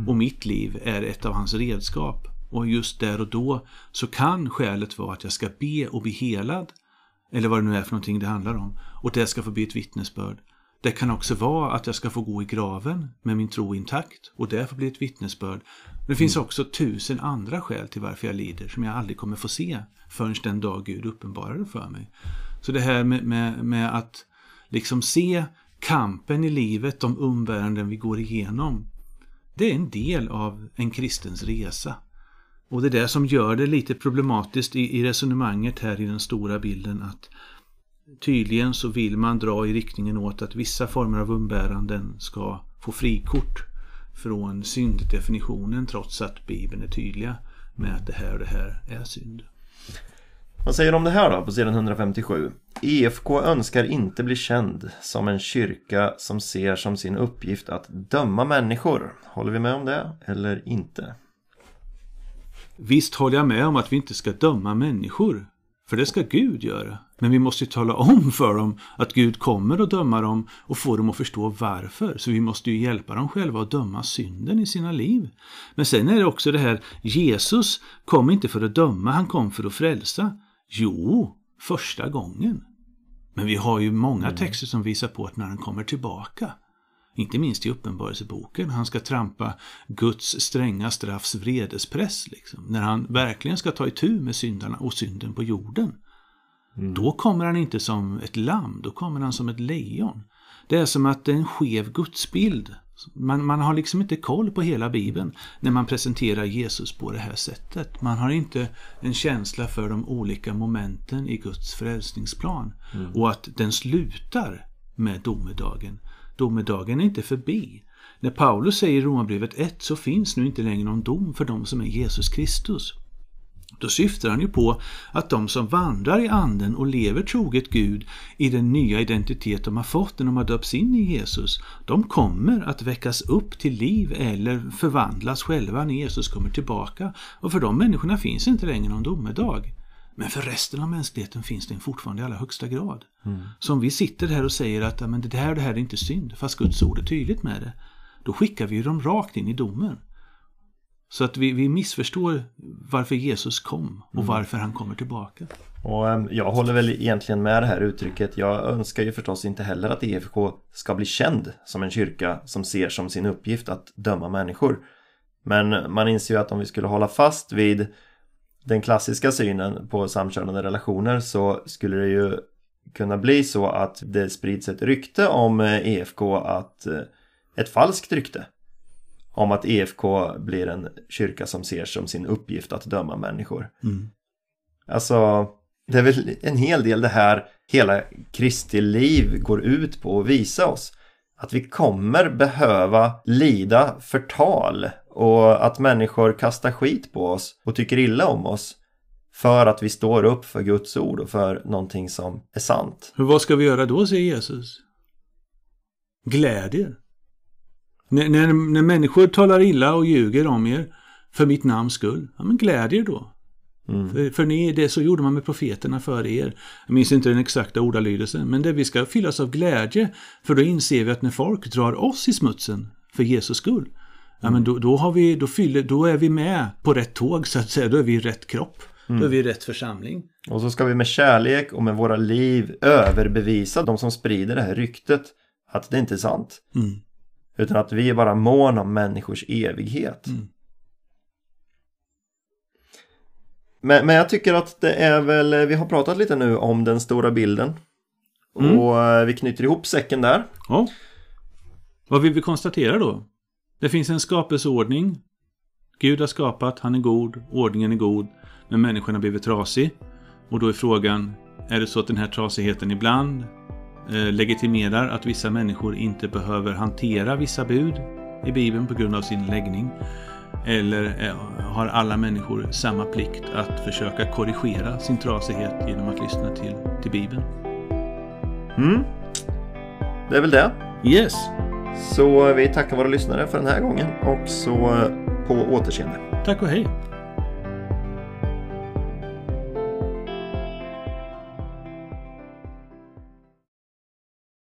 och 0.07 0.15
mitt 0.15 0.45
liv 0.45 0.79
är 0.83 1.01
ett 1.01 1.25
av 1.25 1.33
hans 1.33 1.53
redskap. 1.53 2.27
Och 2.51 2.67
just 2.67 2.99
där 2.99 3.21
och 3.21 3.27
då 3.27 3.67
så 3.91 4.07
kan 4.07 4.49
skälet 4.49 4.97
vara 4.97 5.13
att 5.13 5.23
jag 5.23 5.33
ska 5.33 5.49
be 5.59 5.87
och 5.87 6.01
bli 6.01 6.11
helad. 6.11 6.73
Eller 7.31 7.49
vad 7.49 7.59
det 7.59 7.69
nu 7.69 7.77
är 7.77 7.83
för 7.83 7.91
någonting 7.91 8.19
det 8.19 8.27
handlar 8.27 8.55
om. 8.55 8.79
Och 9.03 9.11
det 9.11 9.27
ska 9.27 9.43
få 9.43 9.51
bli 9.51 9.63
ett 9.63 9.75
vittnesbörd. 9.75 10.37
Det 10.81 10.91
kan 10.91 11.11
också 11.11 11.35
vara 11.35 11.71
att 11.71 11.85
jag 11.85 11.95
ska 11.95 12.09
få 12.09 12.21
gå 12.21 12.41
i 12.41 12.45
graven 12.45 13.07
med 13.21 13.37
min 13.37 13.47
tro 13.47 13.75
intakt 13.75 14.31
och 14.35 14.47
det 14.47 14.67
får 14.67 14.75
bli 14.75 14.87
ett 14.87 15.01
vittnesbörd. 15.01 15.61
Det 16.07 16.15
finns 16.15 16.35
mm. 16.35 16.45
också 16.45 16.65
tusen 16.65 17.19
andra 17.19 17.61
skäl 17.61 17.87
till 17.87 18.01
varför 18.01 18.27
jag 18.27 18.35
lider 18.35 18.67
som 18.67 18.83
jag 18.83 18.95
aldrig 18.95 19.17
kommer 19.17 19.35
få 19.35 19.47
se 19.47 19.79
förrän 20.09 20.35
den 20.43 20.59
dag 20.59 20.85
Gud 20.85 21.05
uppenbarar 21.05 21.57
det 21.57 21.65
för 21.65 21.89
mig. 21.89 22.11
Så 22.61 22.71
det 22.71 22.79
här 22.79 23.03
med, 23.03 23.23
med, 23.23 23.63
med 23.63 23.95
att 23.95 24.25
liksom 24.69 25.01
se 25.01 25.45
kampen 25.79 26.43
i 26.43 26.49
livet, 26.49 26.99
de 26.99 27.17
umbäranden 27.19 27.87
vi 27.87 27.97
går 27.97 28.19
igenom. 28.19 28.87
Det 29.53 29.71
är 29.71 29.75
en 29.75 29.89
del 29.89 30.27
av 30.27 30.69
en 30.75 30.91
kristens 30.91 31.43
resa. 31.43 31.95
Och 32.71 32.81
det 32.81 32.87
är 32.87 33.01
det 33.01 33.07
som 33.07 33.25
gör 33.25 33.55
det 33.55 33.65
lite 33.65 33.93
problematiskt 33.93 34.75
i, 34.75 34.99
i 34.99 35.03
resonemanget 35.03 35.79
här 35.79 36.01
i 36.01 36.05
den 36.05 36.19
stora 36.19 36.59
bilden 36.59 37.03
att 37.03 37.29
tydligen 38.19 38.73
så 38.73 38.87
vill 38.87 39.17
man 39.17 39.39
dra 39.39 39.67
i 39.67 39.73
riktningen 39.73 40.17
åt 40.17 40.41
att 40.41 40.55
vissa 40.55 40.87
former 40.87 41.19
av 41.19 41.31
umbäranden 41.31 42.15
ska 42.19 42.65
få 42.81 42.91
frikort 42.91 43.65
från 44.23 44.63
synddefinitionen 44.63 45.85
trots 45.85 46.21
att 46.21 46.47
Bibeln 46.47 46.83
är 46.83 46.87
tydliga 46.87 47.35
med 47.75 47.95
att 47.95 48.07
det 48.07 48.13
här 48.13 48.33
och 48.33 48.39
det 48.39 48.45
här 48.45 48.83
är 48.89 49.03
synd. 49.03 49.43
Vad 50.65 50.75
säger 50.75 50.91
du 50.91 50.95
om 50.95 51.03
det 51.03 51.11
här 51.11 51.31
då 51.31 51.45
på 51.45 51.51
sidan 51.51 51.73
157? 51.73 52.51
EFK 52.81 53.41
önskar 53.41 53.83
inte 53.83 54.23
bli 54.23 54.35
känd 54.35 54.89
som 55.01 55.27
en 55.27 55.39
kyrka 55.39 56.13
som 56.17 56.39
ser 56.39 56.75
som 56.75 56.97
sin 56.97 57.17
uppgift 57.17 57.69
att 57.69 57.85
döma 57.89 58.45
människor. 58.45 59.13
Håller 59.25 59.51
vi 59.51 59.59
med 59.59 59.73
om 59.73 59.85
det 59.85 60.11
eller 60.25 60.61
inte? 60.65 61.15
Visst 62.83 63.15
håller 63.15 63.37
jag 63.37 63.47
med 63.47 63.67
om 63.67 63.75
att 63.75 63.91
vi 63.91 63.95
inte 63.95 64.13
ska 64.13 64.31
döma 64.31 64.73
människor. 64.75 65.47
För 65.89 65.97
det 65.97 66.05
ska 66.05 66.21
Gud 66.21 66.63
göra. 66.63 66.97
Men 67.19 67.31
vi 67.31 67.39
måste 67.39 67.65
tala 67.65 67.93
om 67.93 68.31
för 68.31 68.55
dem 68.55 68.77
att 68.97 69.13
Gud 69.13 69.39
kommer 69.39 69.81
att 69.81 69.89
döma 69.89 70.21
dem 70.21 70.47
och 70.51 70.77
få 70.77 70.97
dem 70.97 71.09
att 71.09 71.15
förstå 71.15 71.49
varför. 71.49 72.17
Så 72.17 72.31
vi 72.31 72.39
måste 72.39 72.71
ju 72.71 72.77
hjälpa 72.77 73.15
dem 73.15 73.29
själva 73.29 73.61
att 73.61 73.71
döma 73.71 74.03
synden 74.03 74.59
i 74.59 74.65
sina 74.65 74.91
liv. 74.91 75.29
Men 75.75 75.85
sen 75.85 76.09
är 76.09 76.15
det 76.15 76.25
också 76.25 76.51
det 76.51 76.59
här, 76.59 76.83
Jesus 77.01 77.81
kom 78.05 78.29
inte 78.29 78.47
för 78.47 78.61
att 78.61 78.75
döma, 78.75 79.11
han 79.11 79.27
kom 79.27 79.51
för 79.51 79.63
att 79.63 79.73
frälsa. 79.73 80.37
Jo, 80.69 81.35
första 81.59 82.09
gången. 82.09 82.63
Men 83.33 83.45
vi 83.45 83.55
har 83.55 83.79
ju 83.79 83.91
många 83.91 84.25
mm. 84.25 84.37
texter 84.37 84.67
som 84.67 84.83
visar 84.83 85.07
på 85.07 85.25
att 85.25 85.37
när 85.37 85.45
han 85.45 85.57
kommer 85.57 85.83
tillbaka 85.83 86.51
inte 87.15 87.39
minst 87.39 87.65
i 87.65 87.69
Uppenbarelseboken. 87.69 88.69
Han 88.69 88.85
ska 88.85 88.99
trampa 88.99 89.53
Guds 89.87 90.41
stränga 90.41 90.91
straffs 90.91 91.35
vredespress. 91.35 92.27
Liksom. 92.31 92.65
När 92.69 92.81
han 92.81 93.05
verkligen 93.09 93.57
ska 93.57 93.71
ta 93.71 93.87
itu 93.87 94.19
med 94.19 94.35
syndarna 94.35 94.77
och 94.77 94.93
synden 94.93 95.33
på 95.33 95.43
jorden. 95.43 95.93
Mm. 96.77 96.93
Då 96.93 97.11
kommer 97.11 97.45
han 97.45 97.55
inte 97.55 97.79
som 97.79 98.19
ett 98.19 98.37
lamm, 98.37 98.79
då 98.83 98.91
kommer 98.91 99.19
han 99.19 99.33
som 99.33 99.49
ett 99.49 99.59
lejon. 99.59 100.23
Det 100.67 100.77
är 100.77 100.85
som 100.85 101.05
att 101.05 101.25
det 101.25 101.31
är 101.31 101.35
en 101.35 101.45
skev 101.45 101.91
gudsbild. 101.91 102.75
Man, 103.13 103.45
man 103.45 103.59
har 103.59 103.73
liksom 103.73 104.01
inte 104.01 104.15
koll 104.15 104.51
på 104.51 104.61
hela 104.61 104.89
Bibeln 104.89 105.33
när 105.59 105.71
man 105.71 105.85
presenterar 105.85 106.43
Jesus 106.43 106.97
på 106.97 107.11
det 107.11 107.19
här 107.19 107.35
sättet. 107.35 108.01
Man 108.01 108.17
har 108.17 108.29
inte 108.29 108.67
en 108.99 109.13
känsla 109.13 109.67
för 109.67 109.89
de 109.89 110.09
olika 110.09 110.53
momenten 110.53 111.27
i 111.27 111.37
Guds 111.37 111.73
frälsningsplan. 111.73 112.73
Mm. 112.93 113.11
Och 113.15 113.29
att 113.29 113.49
den 113.57 113.71
slutar 113.71 114.65
med 114.95 115.21
domedagen. 115.21 115.99
Domedagen 116.35 116.99
är 116.99 117.05
inte 117.05 117.21
förbi. 117.21 117.83
När 118.19 118.31
Paulus 118.31 118.77
säger 118.77 119.01
i 119.01 119.03
Romarbrevet 119.03 119.53
1 119.59 119.81
så 119.81 119.95
finns 119.95 120.37
nu 120.37 120.45
inte 120.45 120.61
längre 120.61 120.83
någon 120.83 121.03
dom 121.03 121.33
för 121.33 121.45
dem 121.45 121.65
som 121.65 121.81
är 121.81 121.85
Jesus 121.85 122.29
Kristus. 122.29 122.93
Då 123.79 123.89
syftar 123.89 124.29
han 124.29 124.41
ju 124.41 124.47
på 124.47 124.81
att 125.11 125.29
de 125.29 125.47
som 125.47 125.67
vandrar 125.67 126.19
i 126.19 126.27
anden 126.27 126.75
och 126.75 126.87
lever 126.87 127.21
troget 127.21 127.69
Gud 127.69 128.05
i 128.37 128.49
den 128.49 128.71
nya 128.71 129.01
identitet 129.01 129.63
de 129.63 129.77
har 129.77 129.83
fått 129.83 130.19
när 130.19 130.25
de 130.25 130.37
har 130.37 130.43
döpts 130.43 130.73
in 130.73 130.95
i 130.95 131.11
Jesus, 131.11 131.59
de 131.85 132.03
kommer 132.03 132.61
att 132.69 132.81
väckas 132.81 133.21
upp 133.21 133.59
till 133.59 133.73
liv 133.73 134.13
eller 134.17 134.71
förvandlas 134.77 135.43
själva 135.43 135.85
när 135.85 135.93
Jesus 135.93 136.27
kommer 136.27 136.49
tillbaka. 136.49 137.13
Och 137.39 137.51
för 137.51 137.59
de 137.59 137.77
människorna 137.77 138.17
finns 138.17 138.47
inte 138.47 138.65
längre 138.65 138.89
någon 138.89 139.03
domedag. 139.03 139.63
Men 140.21 140.29
för 140.29 140.41
resten 140.41 140.81
av 140.81 140.89
mänskligheten 140.89 141.43
finns 141.43 141.67
den 141.67 141.79
fortfarande 141.79 142.21
i 142.21 142.25
allra 142.25 142.37
högsta 142.37 142.67
grad. 142.67 143.05
Mm. 143.25 143.39
Så 143.59 143.73
om 143.73 143.79
vi 143.79 143.91
sitter 143.91 144.27
här 144.27 144.43
och 144.43 144.51
säger 144.51 144.81
att 144.81 145.09
men 145.09 145.21
det 145.21 145.37
här 145.37 145.49
och 145.49 145.55
det 145.55 145.61
här 145.61 145.73
är 145.73 145.77
inte 145.77 145.97
synd, 145.97 146.37
fast 146.37 146.57
Guds 146.57 146.83
ord 146.83 146.99
är 146.99 147.03
tydligt 147.03 147.43
med 147.43 147.61
det. 147.61 147.73
Då 148.23 148.33
skickar 148.33 148.67
vi 148.67 148.81
dem 148.81 149.01
rakt 149.01 149.37
in 149.37 149.47
i 149.47 149.53
domen. 149.53 149.97
Så 151.09 151.23
att 151.23 151.37
vi, 151.37 151.51
vi 151.51 151.69
missförstår 151.69 152.43
varför 152.91 153.15
Jesus 153.15 153.59
kom 153.59 154.03
och 154.07 154.15
mm. 154.15 154.25
varför 154.25 154.57
han 154.57 154.73
kommer 154.73 154.95
tillbaka. 154.95 155.45
Och 155.83 156.09
äm, 156.09 156.27
jag 156.31 156.51
håller 156.51 156.73
väl 156.73 156.89
egentligen 156.89 157.41
med 157.41 157.63
det 157.63 157.67
här 157.67 157.81
uttrycket. 157.81 158.37
Jag 158.37 158.65
önskar 158.65 159.03
ju 159.03 159.11
förstås 159.11 159.45
inte 159.45 159.63
heller 159.63 159.89
att 159.89 160.03
EFK 160.03 160.53
ska 160.71 160.95
bli 160.95 161.05
känd 161.05 161.53
som 161.65 161.83
en 161.83 161.91
kyrka 161.91 162.39
som 162.45 162.63
ser 162.63 162.89
som 162.89 163.09
sin 163.09 163.25
uppgift 163.25 163.69
att 163.69 163.93
döma 163.95 164.29
människor. 164.29 164.79
Men 165.43 165.93
man 165.93 166.07
inser 166.07 166.33
ju 166.33 166.39
att 166.39 166.51
om 166.51 166.59
vi 166.59 166.65
skulle 166.65 166.87
hålla 166.87 167.07
fast 167.07 167.53
vid 167.53 167.87
den 168.63 168.81
klassiska 168.81 169.31
synen 169.31 169.87
på 169.87 170.07
samkönade 170.07 170.63
relationer 170.63 171.19
så 171.19 171.63
skulle 171.65 171.97
det 171.97 172.07
ju 172.07 172.37
kunna 172.93 173.17
bli 173.17 173.43
så 173.43 173.67
att 173.67 174.03
det 174.05 174.29
sprids 174.29 174.69
ett 174.69 174.81
rykte 174.81 175.27
om 175.27 175.59
EFK 175.59 176.21
eh, 176.21 176.37
e 176.37 176.41
att 176.45 176.85
eh, 176.85 177.01
ett 177.55 177.69
falskt 177.69 178.11
rykte 178.11 178.45
om 179.31 179.51
att 179.51 179.65
EFK 179.65 180.37
blir 180.39 180.67
en 180.67 180.87
kyrka 181.09 181.45
som 181.45 181.63
ser 181.63 181.85
som 181.85 182.07
sin 182.07 182.25
uppgift 182.25 182.73
att 182.73 182.85
döma 182.85 183.15
människor. 183.17 183.69
Mm. 183.83 184.09
Alltså, 184.87 185.47
det 185.87 185.97
är 185.97 186.03
väl 186.03 186.35
en 186.41 186.57
hel 186.57 186.83
del 186.83 187.01
det 187.01 187.07
här 187.07 187.45
hela 187.67 188.01
Kristi 188.31 188.81
liv 188.81 189.39
går 189.39 189.63
ut 189.63 190.01
på 190.01 190.19
att 190.19 190.27
visa 190.27 190.67
oss. 190.67 190.93
Att 191.35 191.53
vi 191.53 191.63
kommer 191.63 192.29
behöva 192.29 193.11
lida 193.25 193.95
förtal 193.99 194.89
och 195.13 195.65
att 195.65 195.79
människor 195.79 196.39
kastar 196.39 196.71
skit 196.71 197.13
på 197.13 197.25
oss 197.25 197.55
och 197.65 197.75
tycker 197.75 197.97
illa 197.97 198.27
om 198.27 198.45
oss 198.45 198.75
för 199.33 199.65
att 199.65 199.83
vi 199.83 199.89
står 199.89 200.23
upp 200.23 200.45
för 200.45 200.61
Guds 200.61 200.97
ord 200.97 201.19
och 201.19 201.29
för 201.29 201.61
någonting 201.65 202.09
som 202.09 202.43
är 202.53 202.59
sant. 202.59 203.13
Men 203.15 203.27
vad 203.27 203.41
ska 203.41 203.55
vi 203.55 203.65
göra 203.65 203.85
då, 203.85 204.07
säger 204.07 204.35
Jesus? 204.35 204.77
Glädjer. 206.25 206.95
När, 208.09 208.29
när, 208.29 208.47
när 208.73 208.81
människor 208.81 209.27
talar 209.27 209.59
illa 209.59 209.95
och 209.95 210.05
ljuger 210.05 210.47
om 210.47 210.67
er 210.67 210.93
för 211.33 211.45
mitt 211.45 211.63
namns 211.63 211.93
skull, 211.93 212.27
ja 212.37 212.43
men 212.43 212.57
glädjer 212.57 213.03
då. 213.03 213.31
Mm. 213.89 214.09
För, 214.09 214.29
för 214.29 214.45
ni, 214.45 214.71
det 214.71 214.89
så 214.89 215.01
gjorde 215.01 215.23
man 215.23 215.33
med 215.33 215.45
profeterna 215.45 215.99
före 215.99 216.31
er. 216.31 216.55
Jag 216.87 216.93
minns 216.93 217.11
inte 217.11 217.29
den 217.29 217.37
exakta 217.37 217.81
ordalydelsen, 217.81 218.47
men 218.47 218.61
det 218.61 218.73
vi 218.73 218.85
ska 218.85 219.05
fyllas 219.05 219.39
av 219.39 219.49
glädje. 219.49 220.13
För 220.43 220.55
då 220.55 220.61
inser 220.61 221.03
vi 221.03 221.11
att 221.11 221.21
när 221.21 221.31
folk 221.31 221.71
drar 221.71 221.93
oss 222.03 222.27
i 222.27 222.33
smutsen 222.33 222.87
för 223.13 223.23
Jesus 223.23 223.57
skull, 223.57 223.89
ja 224.41 224.49
men 224.49 224.63
då, 224.63 224.79
då, 224.79 224.95
har 224.95 225.11
vi, 225.11 225.35
då, 225.35 225.47
fyller, 225.47 225.83
då 225.83 226.05
är 226.05 226.17
vi 226.17 226.29
med 226.29 226.67
på 226.83 226.93
rätt 226.93 227.13
tåg 227.13 227.47
så 227.47 227.59
att 227.59 227.69
säga. 227.69 227.87
Då 227.87 227.97
är 227.97 228.03
vi 228.03 228.13
i 228.13 228.19
rätt 228.19 228.47
kropp. 228.47 228.83
Då 229.07 229.25
är 229.25 229.29
vi 229.29 229.37
i 229.37 229.43
rätt 229.43 229.63
församling. 229.63 230.23
Och 230.49 230.61
så 230.61 230.71
ska 230.71 230.85
vi 230.85 230.95
med 230.95 231.07
kärlek 231.07 231.73
och 231.73 231.83
med 231.83 231.95
våra 231.95 232.15
liv 232.15 232.75
överbevisa 232.81 233.83
de 233.83 233.97
som 233.97 234.11
sprider 234.11 234.55
det 234.55 234.61
här 234.61 234.75
ryktet 234.75 235.21
att 235.71 235.89
det 235.89 235.99
inte 235.99 236.13
är 236.13 236.17
sant. 236.17 236.61
Mm. 236.75 236.99
Utan 237.57 237.77
att 237.77 237.91
vi 237.91 238.09
är 238.09 238.13
bara 238.13 238.35
mån 238.35 238.77
om 238.77 238.93
människors 238.93 239.45
evighet. 239.47 240.27
Mm. 240.27 240.47
Men, 243.81 244.05
men 244.05 244.15
jag 244.15 244.29
tycker 244.29 244.53
att 244.53 244.81
det 244.81 244.93
är 244.93 245.21
väl, 245.21 245.67
vi 245.67 245.75
har 245.75 245.85
pratat 245.85 246.17
lite 246.17 246.35
nu 246.35 246.57
om 246.57 246.83
den 246.83 246.99
stora 246.99 247.31
bilden. 247.31 247.73
Mm. 248.59 248.79
Och 248.79 249.03
eh, 249.03 249.25
vi 249.25 249.33
knyter 249.33 249.63
ihop 249.63 249.87
säcken 249.87 250.21
där. 250.21 250.47
Ja. 250.69 250.87
Vad 252.07 252.21
vill 252.21 252.33
vi 252.33 252.41
konstatera 252.41 252.97
då? 252.97 253.27
Det 253.81 253.89
finns 253.89 254.09
en 254.09 254.19
skapelseordning. 254.19 255.17
Gud 255.99 256.19
har 256.19 256.27
skapat, 256.27 256.79
han 256.79 256.95
är 256.95 256.99
god, 256.99 257.43
ordningen 257.51 257.91
är 257.91 257.95
god, 257.95 258.27
men 258.69 258.81
människan 258.81 259.15
har 259.15 259.19
blivit 259.19 259.43
trasig. 259.43 259.91
Och 260.49 260.59
då 260.59 260.67
är 260.67 260.73
frågan, 260.73 261.33
är 261.69 261.79
det 261.79 261.87
så 261.87 261.99
att 261.99 262.07
den 262.07 262.17
här 262.17 262.27
trasigheten 262.27 262.91
ibland 262.91 263.43
eh, 264.09 264.31
legitimerar 264.31 265.09
att 265.09 265.25
vissa 265.25 265.49
människor 265.49 265.95
inte 265.95 266.27
behöver 266.27 266.73
hantera 266.73 267.35
vissa 267.35 267.65
bud 267.65 267.93
i 268.45 268.51
Bibeln 268.51 268.87
på 268.87 268.93
grund 268.93 269.15
av 269.15 269.21
sin 269.21 269.45
läggning? 269.45 269.89
Eller 270.65 271.27
eh, 271.27 271.63
har 271.63 271.87
alla 271.87 272.17
människor 272.17 272.67
samma 272.71 273.05
plikt 273.05 273.43
att 273.55 273.85
försöka 273.85 274.31
korrigera 274.31 274.99
sin 274.99 275.17
trasighet 275.17 275.87
genom 275.87 276.09
att 276.09 276.19
lyssna 276.19 276.55
till, 276.55 276.75
till 277.01 277.11
Bibeln? 277.11 277.41
Mm. 278.77 279.03
Det 280.29 280.37
är 280.37 280.41
väl 280.41 280.51
det. 280.51 280.71
Yes! 281.03 281.33
Så 281.95 282.53
vi 282.53 282.67
tackar 282.67 282.97
våra 282.97 283.07
lyssnare 283.07 283.47
för 283.47 283.57
den 283.57 283.67
här 283.67 283.81
gången 283.81 284.07
och 284.21 284.49
så 284.49 285.07
på 285.47 285.53
återseende. 285.53 286.15
Tack 286.45 286.61
och 286.61 286.67
hej! 286.67 286.87